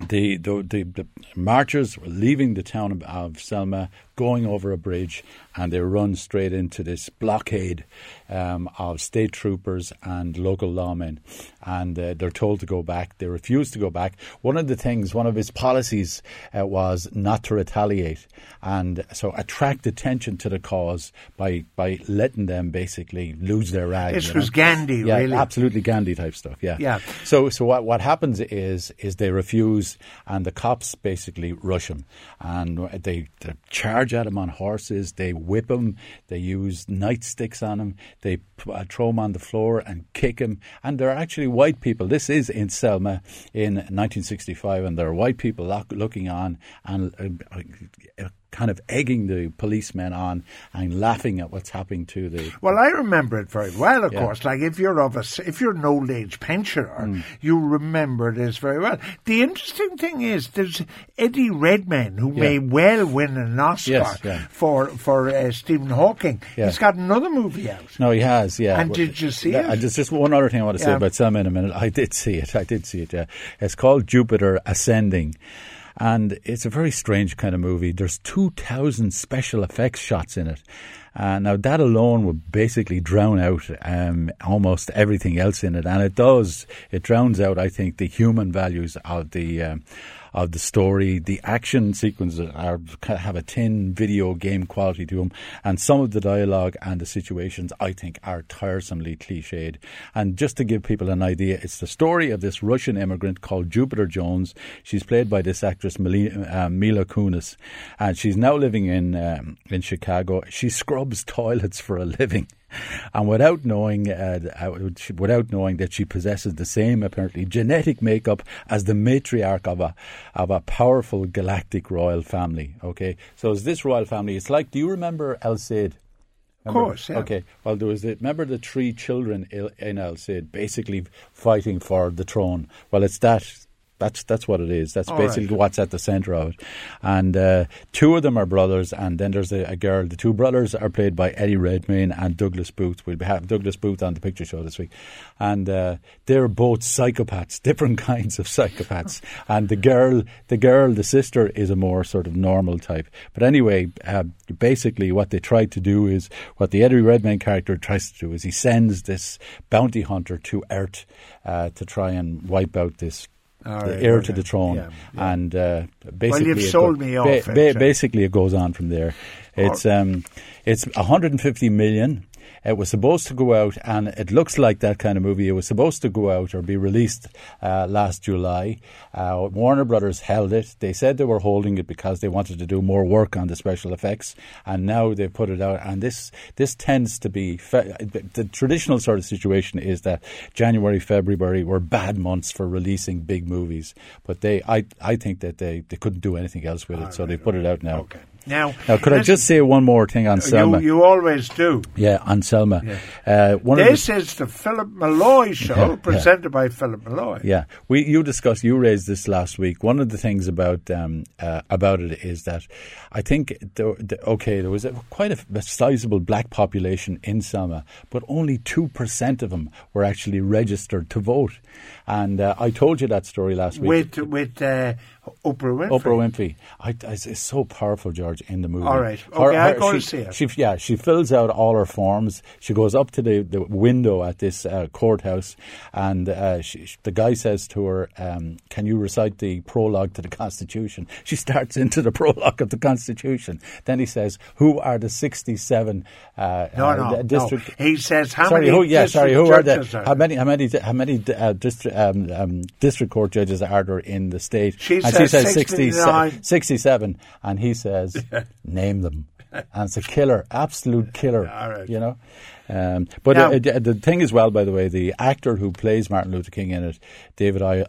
the, 0.00 0.36
the 0.36 0.62
the 0.62 0.82
the 0.82 1.06
marchers 1.34 1.96
were 1.96 2.06
leaving 2.06 2.54
the 2.54 2.62
town 2.62 2.92
of, 2.92 3.02
of 3.02 3.40
Selma, 3.40 3.90
going 4.14 4.46
over 4.46 4.72
a 4.72 4.78
bridge, 4.78 5.24
and 5.56 5.72
they 5.72 5.80
run 5.80 6.14
straight 6.14 6.52
into 6.52 6.82
this 6.82 7.08
blockade 7.08 7.84
um, 8.28 8.68
of 8.78 9.00
state 9.00 9.32
troopers 9.32 9.92
and 10.02 10.36
local 10.36 10.70
lawmen, 10.72 11.18
and 11.64 11.98
uh, 11.98 12.14
they're 12.14 12.30
told 12.30 12.60
to 12.60 12.66
go 12.66 12.82
back. 12.82 13.18
They 13.18 13.26
refuse 13.26 13.70
to 13.72 13.78
go 13.78 13.90
back. 13.90 14.16
One 14.42 14.56
of 14.56 14.66
the 14.68 14.76
things, 14.76 15.14
one 15.14 15.26
of 15.26 15.34
his 15.34 15.50
policies, 15.50 16.22
uh, 16.56 16.66
was 16.66 17.08
not 17.12 17.42
to 17.44 17.54
retaliate, 17.54 18.26
and 18.62 19.04
so 19.12 19.32
attract 19.36 19.86
attention 19.86 20.36
to 20.38 20.48
the 20.48 20.58
cause 20.58 21.12
by 21.36 21.64
by 21.76 22.00
letting 22.08 22.46
them 22.46 22.70
basically 22.70 23.34
lose 23.34 23.70
their 23.72 23.88
rag. 23.88 24.14
This 24.14 24.32
was 24.34 24.50
know? 24.50 24.54
Gandhi, 24.54 24.96
yeah, 24.98 25.18
really. 25.18 25.34
absolutely 25.36 25.80
Gandhi 25.80 26.14
type 26.14 26.34
stuff. 26.34 26.56
Yeah, 26.60 26.76
Yeah. 26.78 26.98
so, 27.24 27.48
so 27.48 27.64
what, 27.64 27.84
what 27.84 28.00
happens 28.00 28.40
is 28.40 28.92
is 28.98 29.16
they 29.16 29.30
refuse 29.30 29.98
and 30.26 30.44
the 30.44 30.52
cops 30.52 30.94
basically 30.94 31.52
rush 31.52 31.88
them. 31.88 32.04
and 32.40 32.78
they, 33.02 33.28
they 33.40 33.54
charge 33.70 34.14
at 34.14 34.24
them 34.24 34.38
on 34.38 34.48
horses, 34.48 35.12
they 35.12 35.32
whip 35.46 35.70
him, 35.70 35.96
they 36.28 36.38
use 36.38 36.86
nightsticks 36.86 37.66
on 37.66 37.80
him, 37.80 37.96
they 38.22 38.38
uh, 38.70 38.84
throw 38.88 39.10
him 39.10 39.18
on 39.18 39.32
the 39.32 39.38
floor 39.38 39.80
and 39.80 40.04
kick 40.12 40.40
him, 40.40 40.60
and 40.82 40.98
there 40.98 41.10
are 41.10 41.16
actually 41.16 41.46
white 41.46 41.80
people. 41.80 42.06
This 42.06 42.28
is 42.28 42.50
in 42.50 42.68
Selma 42.68 43.22
in 43.52 43.74
1965, 43.74 44.84
and 44.84 44.98
there 44.98 45.08
are 45.08 45.14
white 45.14 45.38
people 45.38 45.66
look, 45.66 45.92
looking 45.92 46.28
on 46.28 46.58
and 46.84 47.14
uh, 47.18 48.24
uh, 48.24 48.28
kind 48.50 48.70
of 48.70 48.80
egging 48.88 49.26
the 49.26 49.52
policemen 49.58 50.12
on 50.12 50.42
and 50.72 50.98
laughing 51.00 51.40
at 51.40 51.50
what's 51.50 51.70
happening 51.70 52.06
to 52.06 52.28
the. 52.28 52.52
Well, 52.62 52.78
I 52.78 52.86
remember 52.88 53.38
it 53.38 53.50
very 53.50 53.70
well, 53.76 54.04
of 54.04 54.12
Yeah. 54.12 54.20
course. 54.20 54.44
Like 54.44 54.60
if 54.60 54.78
you're 54.78 55.00
of 55.00 55.16
a, 55.16 55.24
if 55.46 55.60
you're 55.60 55.74
an 55.74 55.84
old 55.84 56.10
age 56.10 56.40
pensioner, 56.40 56.88
Mm. 56.98 57.22
you 57.40 57.58
remember 57.58 58.32
this 58.32 58.56
very 58.58 58.78
well. 58.78 58.98
The 59.24 59.42
interesting 59.42 59.96
thing 59.98 60.22
is, 60.22 60.48
there's 60.48 60.82
Eddie 61.18 61.50
Redmayne, 61.50 62.16
who 62.18 62.32
may 62.32 62.58
well 62.58 63.04
win 63.06 63.36
an 63.36 63.58
Oscar 63.60 63.90
Yes, 63.90 64.18
yeah. 64.24 64.46
for 64.48 64.86
for 64.88 65.28
uh, 65.28 65.50
Stephen 65.52 65.90
Hawking. 65.90 66.40
Yeah. 66.56 66.66
He's 66.66 66.78
got 66.78 66.94
another 66.94 67.28
movie 67.30 67.70
out. 67.70 67.84
No, 67.98 68.10
he 68.10 68.20
has, 68.20 68.58
yeah. 68.58 68.80
And 68.80 68.92
did 68.94 69.20
you 69.20 69.30
see 69.30 69.50
Yeah, 69.52 69.72
it? 69.72 69.80
There's 69.80 69.96
just 69.96 70.12
one 70.12 70.32
other 70.32 70.48
thing 70.48 70.60
I 70.60 70.64
want 70.64 70.78
to 70.78 70.84
say 70.84 70.92
about 70.94 71.14
Selma 71.14 71.40
in 71.40 71.46
a 71.46 71.50
minute. 71.50 71.72
I 71.74 71.88
did 71.88 72.14
see 72.14 72.34
it. 72.36 72.54
I 72.56 72.64
did 72.64 72.86
see 72.86 73.02
it. 73.02 73.12
Yeah, 73.12 73.26
it's 73.60 73.74
called 73.74 74.06
Jupiter 74.06 74.60
Ascending, 74.64 75.34
and 75.96 76.38
it's 76.44 76.66
a 76.66 76.70
very 76.70 76.90
strange 76.90 77.36
kind 77.36 77.54
of 77.54 77.60
movie. 77.60 77.92
There's 77.92 78.18
two 78.18 78.50
thousand 78.50 79.14
special 79.14 79.62
effects 79.62 80.00
shots 80.00 80.36
in 80.36 80.46
it. 80.46 80.62
Uh, 81.14 81.38
now 81.38 81.56
that 81.56 81.80
alone 81.80 82.26
would 82.26 82.52
basically 82.52 83.00
drown 83.00 83.40
out 83.40 83.62
um, 83.80 84.30
almost 84.44 84.90
everything 84.90 85.38
else 85.38 85.64
in 85.64 85.74
it, 85.74 85.86
and 85.86 86.02
it 86.02 86.14
does. 86.14 86.66
It 86.90 87.02
drowns 87.02 87.40
out, 87.40 87.58
I 87.58 87.70
think, 87.70 87.96
the 87.96 88.06
human 88.06 88.52
values 88.52 88.96
of 89.04 89.30
the 89.30 89.62
um, 89.62 89.82
of 90.36 90.52
the 90.52 90.58
story. 90.58 91.18
The 91.18 91.40
action 91.42 91.94
sequences 91.94 92.50
are 92.54 92.78
have 93.02 93.34
a 93.34 93.42
tin 93.42 93.94
video 93.94 94.34
game 94.34 94.66
quality 94.66 95.06
to 95.06 95.16
them, 95.16 95.32
and 95.64 95.80
some 95.80 96.00
of 96.00 96.10
the 96.12 96.20
dialogue 96.20 96.76
and 96.82 97.00
the 97.00 97.06
situations 97.06 97.72
I 97.80 97.92
think 97.92 98.20
are 98.22 98.42
tiresomely 98.42 99.16
cliched. 99.16 99.76
And 100.14 100.36
just 100.36 100.58
to 100.58 100.64
give 100.64 100.82
people 100.82 101.08
an 101.08 101.22
idea, 101.22 101.58
it's 101.62 101.80
the 101.80 101.86
story 101.86 102.30
of 102.30 102.42
this 102.42 102.62
Russian 102.62 102.98
immigrant 102.98 103.40
called 103.40 103.70
Jupiter 103.70 104.06
Jones. 104.06 104.54
She's 104.82 105.02
played 105.02 105.30
by 105.30 105.40
this 105.40 105.64
actress 105.64 105.98
Mila, 105.98 106.42
uh, 106.42 106.68
Mila 106.68 107.06
Kunis, 107.06 107.56
and 107.98 108.16
she's 108.16 108.36
now 108.36 108.54
living 108.56 108.86
in 108.86 109.16
um, 109.16 109.56
in 109.70 109.80
Chicago. 109.80 110.42
She 110.50 110.68
scrubs 110.68 111.24
toilets 111.24 111.80
for 111.80 111.96
a 111.96 112.04
living. 112.04 112.46
And 113.14 113.28
without 113.28 113.64
knowing, 113.64 114.10
uh, 114.10 114.40
uh, 114.60 114.90
without 115.16 115.50
knowing 115.50 115.76
that 115.78 115.92
she 115.92 116.04
possesses 116.04 116.54
the 116.54 116.64
same 116.64 117.02
apparently 117.02 117.44
genetic 117.44 118.02
makeup 118.02 118.42
as 118.68 118.84
the 118.84 118.92
matriarch 118.92 119.66
of 119.66 119.80
a 119.80 119.94
of 120.34 120.50
a 120.50 120.60
powerful 120.60 121.26
galactic 121.26 121.90
royal 121.90 122.22
family. 122.22 122.74
Okay, 122.82 123.16
so 123.36 123.52
is 123.52 123.64
this 123.64 123.84
royal 123.84 124.04
family? 124.04 124.36
It's 124.36 124.50
like, 124.50 124.70
do 124.70 124.78
you 124.78 124.88
remember 124.88 125.38
El 125.42 125.58
Cid? 125.58 125.96
Of 126.64 126.74
course, 126.74 127.08
yeah. 127.08 127.18
Okay. 127.18 127.44
Well, 127.62 127.76
there 127.76 127.86
was 127.86 128.02
the, 128.02 128.16
remember 128.16 128.44
the 128.44 128.58
three 128.58 128.92
children 128.92 129.48
in 129.78 129.98
El 129.98 130.16
Cid 130.16 130.50
basically 130.50 131.04
fighting 131.32 131.78
for 131.78 132.10
the 132.10 132.24
throne. 132.24 132.68
Well, 132.90 133.04
it's 133.04 133.18
that. 133.18 133.65
That's 133.98 134.22
that's 134.24 134.46
what 134.46 134.60
it 134.60 134.70
is. 134.70 134.92
That's 134.92 135.08
All 135.08 135.16
basically 135.16 135.46
right. 135.46 135.58
what's 135.58 135.78
at 135.78 135.90
the 135.90 135.98
centre 135.98 136.34
of 136.34 136.50
it. 136.50 136.62
And 137.02 137.36
uh, 137.36 137.64
two 137.92 138.14
of 138.16 138.22
them 138.22 138.36
are 138.36 138.46
brothers, 138.46 138.92
and 138.92 139.18
then 139.18 139.30
there's 139.30 139.52
a, 139.52 139.64
a 139.64 139.76
girl. 139.76 140.06
The 140.06 140.16
two 140.16 140.34
brothers 140.34 140.74
are 140.74 140.90
played 140.90 141.16
by 141.16 141.30
Eddie 141.30 141.56
Redmayne 141.56 142.12
and 142.12 142.36
Douglas 142.36 142.70
Booth. 142.70 143.06
We'll 143.06 143.18
have 143.20 143.46
Douglas 143.46 143.76
Booth 143.76 144.02
on 144.02 144.14
the 144.14 144.20
picture 144.20 144.44
show 144.44 144.62
this 144.62 144.78
week, 144.78 144.90
and 145.38 145.68
uh, 145.68 145.96
they're 146.26 146.48
both 146.48 146.80
psychopaths, 146.80 147.62
different 147.62 147.98
kinds 147.98 148.38
of 148.38 148.46
psychopaths. 148.46 149.22
and 149.48 149.68
the 149.68 149.76
girl, 149.76 150.22
the 150.48 150.58
girl, 150.58 150.92
the 150.92 151.04
sister, 151.04 151.48
is 151.48 151.70
a 151.70 151.76
more 151.76 152.04
sort 152.04 152.26
of 152.26 152.36
normal 152.36 152.78
type. 152.78 153.08
But 153.32 153.42
anyway, 153.42 153.92
uh, 154.04 154.24
basically, 154.58 155.10
what 155.10 155.30
they 155.30 155.38
try 155.38 155.64
to 155.64 155.80
do 155.80 156.06
is 156.06 156.28
what 156.56 156.70
the 156.70 156.82
Eddie 156.82 157.00
Redmayne 157.00 157.38
character 157.38 157.76
tries 157.76 158.12
to 158.12 158.18
do 158.18 158.32
is 158.32 158.42
he 158.42 158.50
sends 158.50 159.02
this 159.02 159.38
bounty 159.70 160.02
hunter 160.02 160.36
to 160.36 160.62
Earth 160.70 161.06
uh, 161.44 161.70
to 161.70 161.84
try 161.86 162.10
and 162.10 162.48
wipe 162.48 162.76
out 162.76 162.98
this 162.98 163.28
All 163.66 163.80
the 163.84 163.92
right, 163.92 164.02
heir 164.02 164.16
okay. 164.18 164.26
to 164.26 164.32
the 164.32 164.42
throne, 164.42 164.76
Yeah, 164.76 164.90
yeah. 165.14 165.32
and 165.32 165.54
uh, 165.54 165.82
basically, 166.16 166.46
you've 166.48 166.58
it 166.58 166.70
sold 166.70 166.98
me 166.98 167.16
off 167.16 167.46
ba- 167.46 167.70
uh, 167.70 167.78
basically, 167.78 168.24
it 168.24 168.30
goes 168.32 168.54
on 168.54 168.72
from 168.72 168.88
there. 168.88 169.14
It's 169.56 169.84
um, 169.86 170.24
it's 170.64 170.86
150 170.96 171.68
million. 171.70 172.26
It 172.66 172.76
was 172.76 172.88
supposed 172.88 173.28
to 173.28 173.34
go 173.34 173.54
out, 173.54 173.78
and 173.84 174.08
it 174.08 174.32
looks 174.32 174.58
like 174.58 174.80
that 174.80 174.98
kind 174.98 175.16
of 175.16 175.22
movie. 175.22 175.46
It 175.46 175.52
was 175.52 175.68
supposed 175.68 176.02
to 176.02 176.08
go 176.08 176.32
out 176.32 176.52
or 176.52 176.62
be 176.62 176.76
released 176.76 177.28
uh, 177.62 177.86
last 177.88 178.24
July. 178.24 178.78
Uh, 179.14 179.48
Warner 179.52 179.84
Brothers 179.84 180.18
held 180.20 180.52
it. 180.52 180.74
They 180.80 180.92
said 180.92 181.16
they 181.16 181.24
were 181.24 181.38
holding 181.38 181.78
it 181.78 181.86
because 181.86 182.18
they 182.18 182.28
wanted 182.28 182.58
to 182.58 182.66
do 182.66 182.82
more 182.82 183.04
work 183.04 183.36
on 183.36 183.46
the 183.46 183.54
special 183.54 183.92
effects, 183.92 184.34
and 184.64 184.84
now 184.84 185.14
they've 185.14 185.32
put 185.32 185.48
it 185.48 185.60
out. 185.60 185.78
And 185.84 186.02
this 186.02 186.32
this 186.56 186.74
tends 186.74 187.20
to 187.20 187.28
be 187.28 187.56
fe- 187.56 187.94
the, 188.00 188.44
traditional 188.46 188.98
sort 188.98 189.20
of 189.20 189.24
situation 189.24 189.78
is 189.78 190.00
that 190.02 190.24
January, 190.52 190.98
February 190.98 191.62
were 191.62 191.78
bad 191.78 192.18
months 192.18 192.50
for 192.50 192.66
releasing 192.68 193.20
big 193.20 193.46
movies, 193.48 193.94
but 194.24 194.40
they 194.40 194.60
I 194.66 194.86
I 195.00 195.14
think 195.14 195.38
that 195.38 195.58
they, 195.58 195.84
they 195.88 195.96
couldn't 195.96 196.20
do 196.20 196.36
anything 196.36 196.66
else 196.66 196.88
with 196.88 197.00
it, 197.00 197.14
so 197.14 197.26
they 197.26 197.36
put 197.36 197.54
it 197.54 197.64
out 197.64 197.84
now. 197.84 198.00
Okay. 198.00 198.18
Now, 198.46 198.74
Now, 198.86 198.96
could 198.96 199.12
I 199.12 199.22
just 199.22 199.44
say 199.44 199.60
one 199.60 199.84
more 199.84 200.06
thing 200.06 200.28
on 200.28 200.40
Selma? 200.40 200.78
You, 200.80 200.84
you 200.98 201.04
always 201.04 201.48
do. 201.48 201.82
yeah, 201.96 202.18
on 202.22 202.42
Selma. 202.42 202.80
Uh, 203.26 203.54
one 203.56 203.80
of 203.80 203.86
This 203.86 204.06
the, 204.06 204.16
is 204.16 204.34
the 204.36 204.46
Philip 204.46 204.88
Molloy 204.88 205.52
show, 205.52 205.74
Yeah, 205.74 205.88
yeah. 205.88 205.96
presented 205.96 206.50
by 206.50 206.68
Philip 206.68 207.04
Molloy. 207.06 207.40
yeah, 207.42 207.64
we 207.88 208.04
you 208.06 208.22
discussed 208.22 208.62
you 208.62 208.76
raised 208.78 209.06
this 209.06 209.26
last 209.26 209.58
week. 209.58 209.82
One 209.82 209.98
of 209.98 210.10
the 210.10 210.18
things 210.18 210.46
about 210.48 210.90
um, 210.90 211.24
uh, 211.40 211.62
about 211.70 212.00
it 212.00 212.24
is 212.24 212.44
that 212.44 212.62
I 213.12 213.22
think 213.22 213.56
there, 213.74 213.94
the, 213.94 214.22
okay, 214.26 214.60
there 214.60 214.70
was 214.70 214.84
a, 214.84 214.92
quite 215.10 215.32
a, 215.32 215.38
a 215.54 215.62
sizable 215.62 216.20
black 216.20 216.50
population 216.50 217.18
in 217.24 217.40
Selma, 217.42 217.84
but 218.10 218.22
only 218.28 218.58
two 218.58 218.88
percent 218.88 219.42
of 219.42 219.50
them 219.50 219.70
were 219.92 220.04
actually 220.04 220.40
registered 220.40 221.10
to 221.10 221.20
vote. 221.20 221.58
And 222.06 222.40
uh, 222.40 222.54
I 222.58 222.70
told 222.70 223.00
you 223.00 223.08
that 223.08 223.26
story 223.26 223.54
last 223.56 223.78
week. 223.80 223.88
With 224.16 224.18
with 224.28 224.62
uh, 224.62 224.94
Oprah 225.44 225.76
Winfrey. 225.76 225.88
Oprah 225.90 226.16
Winfrey. 226.30 226.54
I, 226.78 226.90
I, 227.06 227.12
it's 227.12 227.40
so 227.40 227.64
powerful, 227.64 228.12
George, 228.12 228.35
in 228.42 228.62
the 228.62 228.68
movie. 228.68 228.86
All 228.86 229.00
right. 229.00 229.22
Okay, 229.32 229.56
I'll 229.56 229.78
go 229.78 229.90
and 229.90 230.02
see 230.02 230.18
it. 230.18 230.34
She, 230.34 230.48
yeah, 230.56 230.76
she 230.76 230.96
fills 230.96 231.32
out 231.32 231.50
all 231.50 231.74
her 231.74 231.86
forms. 231.86 232.42
She 232.60 232.74
goes 232.74 232.94
up 232.94 233.10
to 233.12 233.22
the, 233.22 233.42
the 233.42 233.62
window 233.62 234.24
at 234.24 234.38
this 234.38 234.66
uh, 234.66 234.88
courthouse, 234.92 235.56
and 235.92 236.28
uh, 236.28 236.62
she, 236.62 236.88
the 237.02 237.10
guy 237.10 237.34
says 237.34 237.66
to 237.68 237.84
her, 237.86 238.08
um, 238.18 238.58
"Can 238.68 238.86
you 238.86 238.98
recite 238.98 239.38
the 239.38 239.60
prologue 239.62 240.14
to 240.14 240.22
the 240.22 240.28
Constitution?" 240.28 241.06
She 241.24 241.36
starts 241.46 241.76
into 241.76 242.02
the 242.02 242.12
prologue 242.12 242.60
of 242.60 242.70
the 242.70 242.78
Constitution. 242.78 243.60
Then 243.84 243.98
he 243.98 244.06
says, 244.06 244.38
"Who 244.56 244.78
are 244.78 244.98
the 244.98 245.08
sixty-seven 245.08 246.04
uh, 246.36 246.68
No, 246.76 246.86
uh, 246.88 246.96
no, 246.96 247.22
district?" 247.22 247.78
no. 247.78 247.86
He 247.86 247.96
says 247.96 248.32
how 248.32 248.48
sorry, 248.48 248.66
many 248.66 248.76
who? 248.76 248.82
Yeah, 248.82 249.06
sorry. 249.06 249.30
district 249.30 249.48
Who 249.48 249.54
are 249.54 249.62
the? 249.62 249.98
are 249.98 250.04
How 250.04 250.14
many? 250.14 250.34
How 250.34 250.44
many? 250.44 250.68
How 250.68 250.92
many 250.92 251.22
uh, 251.36 251.52
district 251.52 251.96
um, 251.96 252.30
um, 252.32 252.62
district 252.80 253.12
court 253.12 253.32
judges 253.32 253.62
are 253.62 253.84
there 253.84 253.98
in 253.98 254.30
the 254.30 254.40
state? 254.40 254.76
She 254.78 254.96
and 254.96 255.04
says 255.04 255.16
she 255.16 255.26
says 255.28 255.52
69. 255.54 256.42
67, 256.42 257.18
and 257.42 257.60
he 257.60 257.74
says, 257.74 258.16
name 258.64 259.02
them. 259.02 259.26
And 259.52 259.66
it's 259.84 259.96
a 259.96 260.02
killer, 260.02 260.44
absolute 260.50 261.14
killer. 261.14 261.42
Right. 261.44 261.88
You 261.88 262.00
know? 262.00 262.16
Um, 262.68 263.08
but 263.22 263.36
Now- 263.36 263.52
uh, 263.52 263.58
the, 263.58 263.94
thing 263.94 264.22
as 264.22 264.32
well, 264.32 264.50
by 264.50 264.64
the 264.64 264.72
way, 264.72 264.88
the 264.88 265.14
actor 265.18 265.56
who 265.56 265.70
plays 265.72 266.10
Martin 266.10 266.32
Luther 266.32 266.50
King 266.50 266.70
in 266.70 266.84
it, 266.84 266.98
David 267.36 267.62
Ay- 267.62 267.84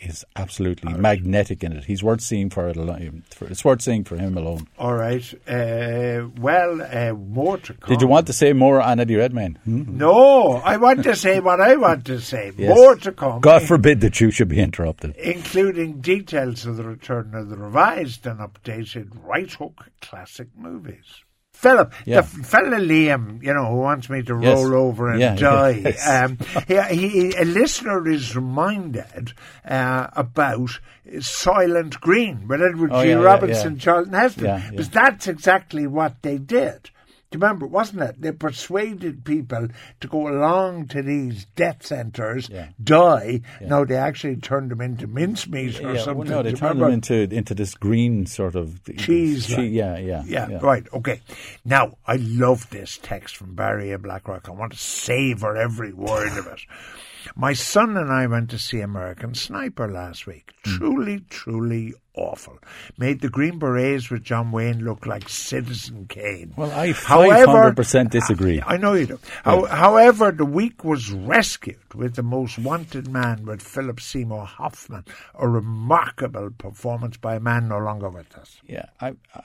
is 0.00 0.24
absolutely 0.36 0.92
magnetic 0.94 1.64
in 1.64 1.72
it. 1.72 1.84
He's 1.84 2.02
worth 2.02 2.20
seeing 2.20 2.50
for 2.50 2.68
it 2.68 2.76
alone. 2.76 3.24
For, 3.30 3.46
it's 3.46 3.64
worth 3.64 3.82
seeing 3.82 4.04
for 4.04 4.16
him 4.16 4.36
alone. 4.36 4.68
All 4.78 4.94
right. 4.94 5.24
Uh, 5.48 6.28
well, 6.38 6.80
uh, 6.82 7.12
more 7.14 7.58
to 7.58 7.74
come. 7.74 7.88
Did 7.88 8.02
you 8.02 8.08
want 8.08 8.26
to 8.28 8.32
say 8.32 8.52
more 8.52 8.80
on 8.80 9.00
Eddie 9.00 9.16
Redmayne? 9.16 9.58
Hmm? 9.64 9.96
No, 9.98 10.54
I 10.64 10.76
want 10.76 11.02
to 11.04 11.16
say 11.16 11.40
what 11.40 11.60
I 11.60 11.76
want 11.76 12.04
to 12.06 12.20
say. 12.20 12.52
Yes. 12.60 12.76
More 12.76 12.94
to 12.96 13.12
come. 13.12 13.40
God 13.40 13.62
forbid 13.62 14.00
that 14.02 14.20
you 14.20 14.30
should 14.30 14.48
be 14.48 14.58
interrupted. 14.60 15.16
including 15.16 16.00
details 16.00 16.66
of 16.66 16.76
the 16.76 16.84
return 16.84 17.34
of 17.34 17.48
the 17.48 17.56
revised 17.56 18.26
and 18.26 18.38
updated 18.40 19.10
Right 19.24 19.50
Hook 19.50 19.86
classic 20.02 20.48
movies. 20.56 21.22
Philip, 21.60 21.92
Yeah. 22.06 22.22
the 22.22 22.26
fella 22.26 22.78
Liam, 22.78 23.42
you 23.42 23.52
know, 23.52 23.66
who 23.66 23.76
wants 23.76 24.08
me 24.08 24.22
to 24.22 24.38
Yes. 24.40 24.56
roll 24.64 24.74
over 24.88 25.10
and 25.10 25.20
Yeah, 25.20 25.34
die. 25.36 25.70
yes. 25.84 26.08
Um, 26.08 26.38
he, 26.66 26.96
he, 26.96 27.34
a 27.36 27.44
listener 27.44 28.08
is 28.08 28.34
reminded 28.34 29.34
uh, 29.68 30.06
about 30.14 30.70
Soylent 31.06 32.00
Green 32.00 32.48
with 32.48 32.62
Edward 32.62 32.92
Oh, 32.92 33.02
G. 33.02 33.12
Robinson. 33.12 33.78
Charlton 33.78 34.14
Heston, 34.14 34.62
because 34.70 34.88
that's 34.88 35.28
exactly 35.28 35.86
what 35.86 36.22
they 36.22 36.38
did. 36.38 36.88
Do 37.30 37.36
you 37.38 37.42
remember, 37.42 37.64
wasn't 37.68 38.02
it? 38.02 38.20
They 38.20 38.32
persuaded 38.32 39.24
people 39.24 39.68
to 40.00 40.08
go 40.08 40.26
along 40.26 40.88
to 40.88 41.00
these 41.00 41.44
death 41.54 41.86
centres, 41.86 42.48
Yeah. 42.52 42.70
die. 42.82 43.42
No, 43.60 43.84
they 43.84 43.94
actually 43.94 44.34
turned 44.36 44.72
them 44.72 44.80
into 44.80 45.06
mincemeat 45.06 45.78
or 45.80 45.94
Yeah, 45.94 46.00
something. 46.02 46.26
well, 46.26 46.38
no, 46.38 46.42
they 46.42 46.54
turned 46.54 46.80
them 46.80 46.90
into 46.90 47.14
into 47.32 47.54
this 47.54 47.74
green 47.76 48.26
sort 48.26 48.56
of 48.56 48.80
Cheese, 48.96 49.46
che- 49.46 49.66
yeah, 49.66 49.96
yeah, 49.96 50.24
Yeah, 50.26 50.58
right, 50.60 50.84
okay. 50.92 51.20
Now, 51.64 51.98
I 52.04 52.16
love 52.16 52.68
this 52.70 52.98
text 53.00 53.36
from 53.36 53.54
Barry 53.54 53.92
in 53.92 54.00
Blackrock. 54.00 54.48
I 54.48 54.50
want 54.52 54.72
to 54.72 54.78
savour 54.78 55.56
every 55.56 55.92
word 55.92 56.36
of 56.36 56.48
it. 56.48 56.60
My 57.36 57.52
son 57.52 57.96
and 57.96 58.10
I 58.12 58.26
went 58.26 58.50
to 58.50 58.58
see 58.58 58.80
American 58.80 59.34
Sniper 59.34 59.88
last 59.88 60.26
week. 60.26 60.52
Hmm. 60.64 60.76
Truly, 60.76 61.20
truly 61.30 61.94
awful. 62.14 62.58
Made 62.98 63.20
the 63.20 63.28
Green 63.30 63.58
Berets 63.58 64.10
with 64.10 64.24
John 64.24 64.50
Wayne 64.52 64.84
look 64.84 65.06
like 65.06 65.28
Citizen 65.28 66.06
Kane. 66.08 66.52
Well, 66.56 66.70
I 66.72 66.92
However- 66.92 67.72
500% 67.72 68.10
disagree. 68.10 68.60
I 68.66 68.76
know 68.76 68.94
you 68.94 69.06
do. 69.06 69.18
How, 69.44 69.64
however, 69.66 70.30
the 70.32 70.44
week 70.44 70.84
was 70.84 71.10
rescued 71.12 71.94
with 71.94 72.16
the 72.16 72.22
most 72.22 72.58
wanted 72.58 73.08
man 73.08 73.46
with 73.46 73.62
Philip 73.62 74.00
Seymour 74.00 74.44
Hoffman, 74.44 75.04
a 75.34 75.48
remarkable 75.48 76.50
performance 76.50 77.16
by 77.16 77.36
a 77.36 77.40
man 77.40 77.68
no 77.68 77.78
longer 77.78 78.08
with 78.10 78.36
us. 78.36 78.60
Yeah, 78.66 78.86
I, 79.00 79.10
uh, 79.34 79.40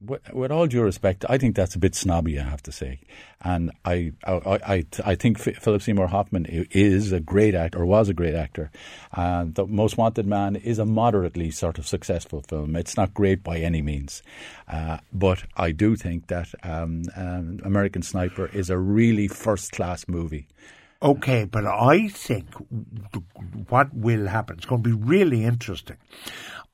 with, 0.00 0.50
all 0.50 0.66
due 0.66 0.82
respect, 0.82 1.24
I 1.28 1.38
think 1.38 1.56
that's 1.56 1.74
a 1.74 1.78
bit 1.78 1.94
snobby. 1.94 2.38
I 2.38 2.42
have 2.42 2.62
to 2.64 2.72
say, 2.72 3.00
and 3.40 3.72
I, 3.84 4.12
I, 4.24 4.32
I, 4.34 4.86
I 5.04 5.14
think 5.14 5.38
Philip 5.38 5.82
Seymour 5.82 6.08
Hoffman 6.08 6.46
is 6.46 7.12
a 7.12 7.20
great 7.20 7.54
actor, 7.54 7.80
or 7.80 7.86
was 7.86 8.08
a 8.08 8.14
great 8.14 8.34
actor. 8.34 8.70
And 9.12 9.54
the 9.54 9.66
Most 9.66 9.96
Wanted 9.96 10.26
Man 10.26 10.56
is 10.56 10.78
a 10.78 10.84
moderately 10.84 11.50
sort 11.50 11.78
of 11.78 11.86
successful 11.86 12.42
film. 12.42 12.76
It's 12.76 12.96
not 12.96 13.14
great 13.14 13.42
by 13.42 13.58
any 13.58 13.82
means, 13.82 14.22
uh, 14.68 14.98
but 15.12 15.44
I 15.56 15.72
do 15.72 15.96
think 15.96 16.26
that 16.26 16.48
um, 16.62 17.04
um, 17.16 17.60
American 17.64 18.02
Sniper 18.02 18.46
is 18.52 18.70
a 18.70 18.78
really 18.78 19.28
first-class 19.28 20.08
movie. 20.08 20.46
Okay, 21.06 21.44
but 21.44 21.64
I 21.64 22.08
think 22.08 22.48
what 23.68 23.94
will 23.94 24.26
happen, 24.26 24.56
it's 24.56 24.66
going 24.66 24.82
to 24.82 24.88
be 24.88 25.04
really 25.04 25.44
interesting. 25.44 25.98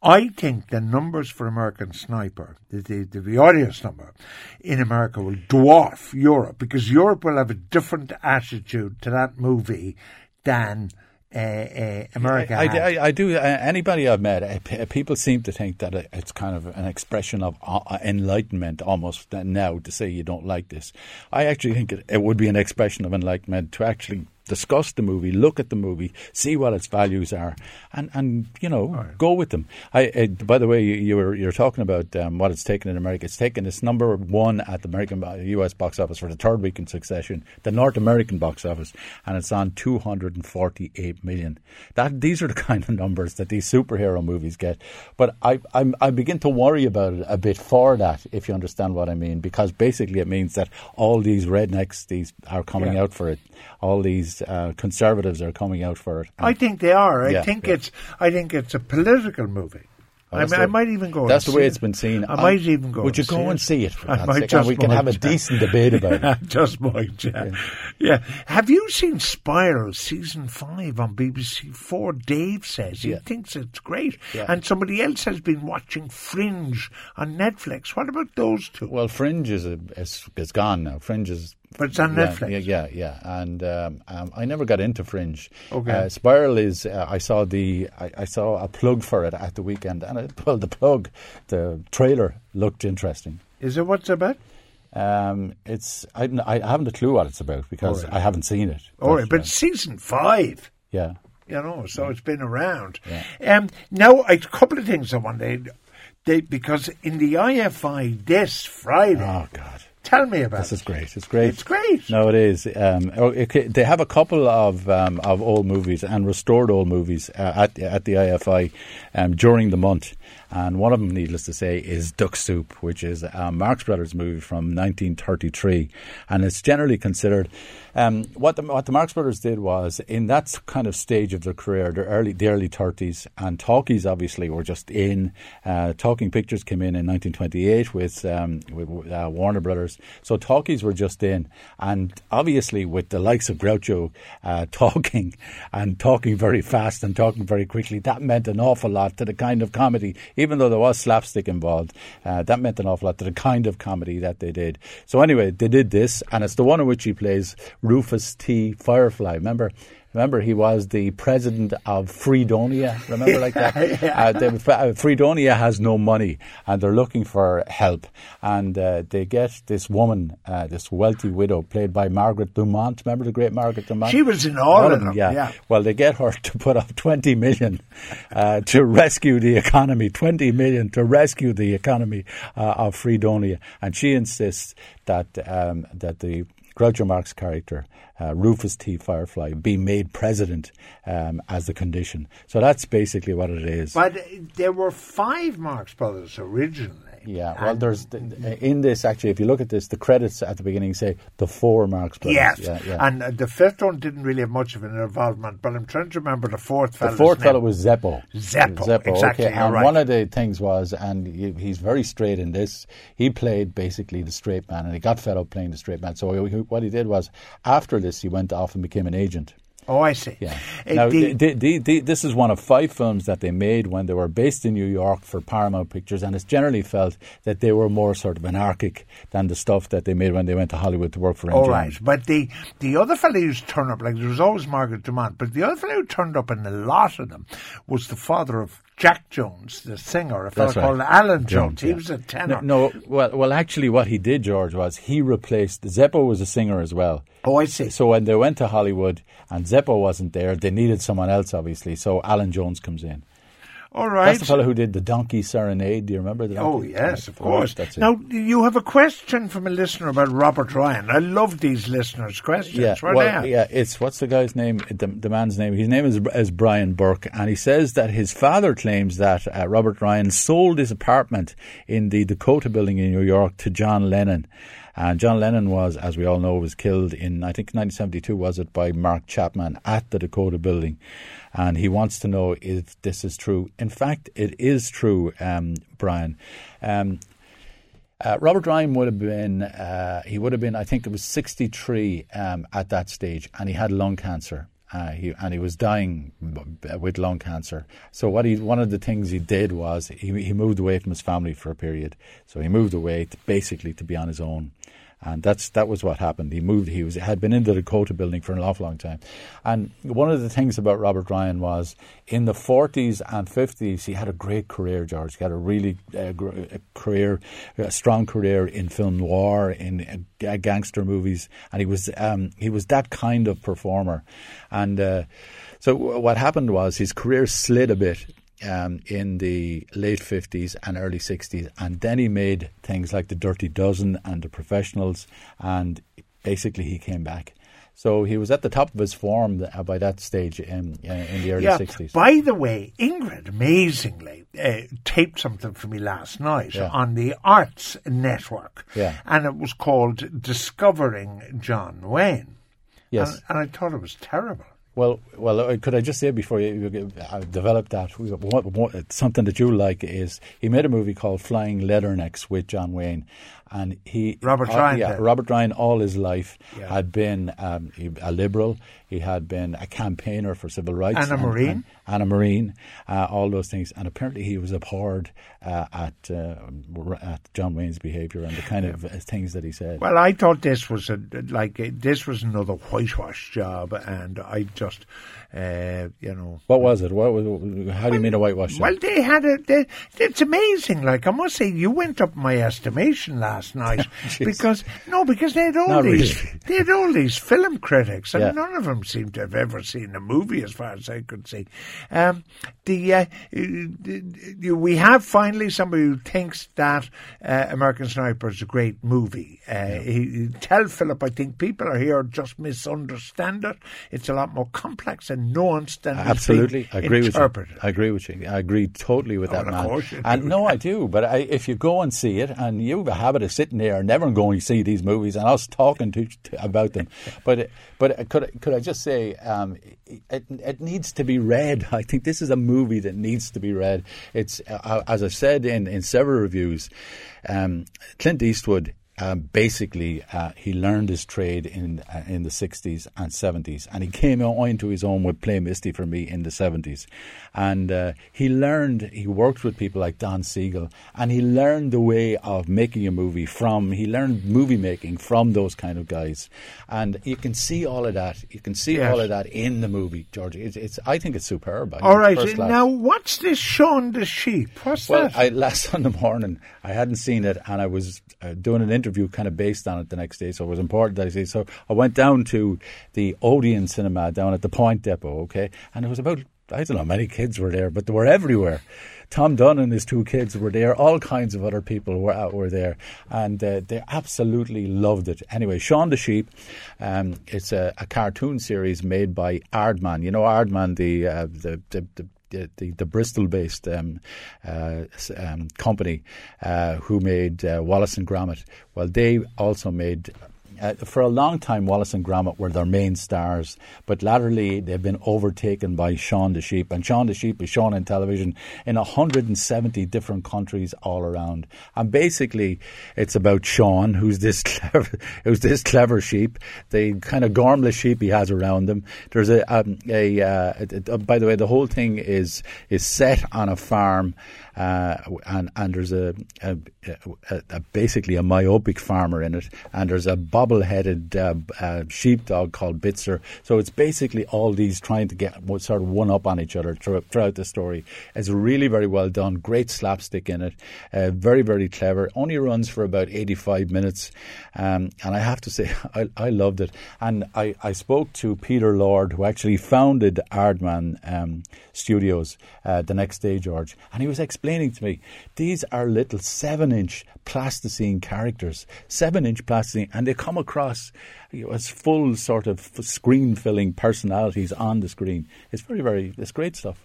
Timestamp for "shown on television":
507.70-508.56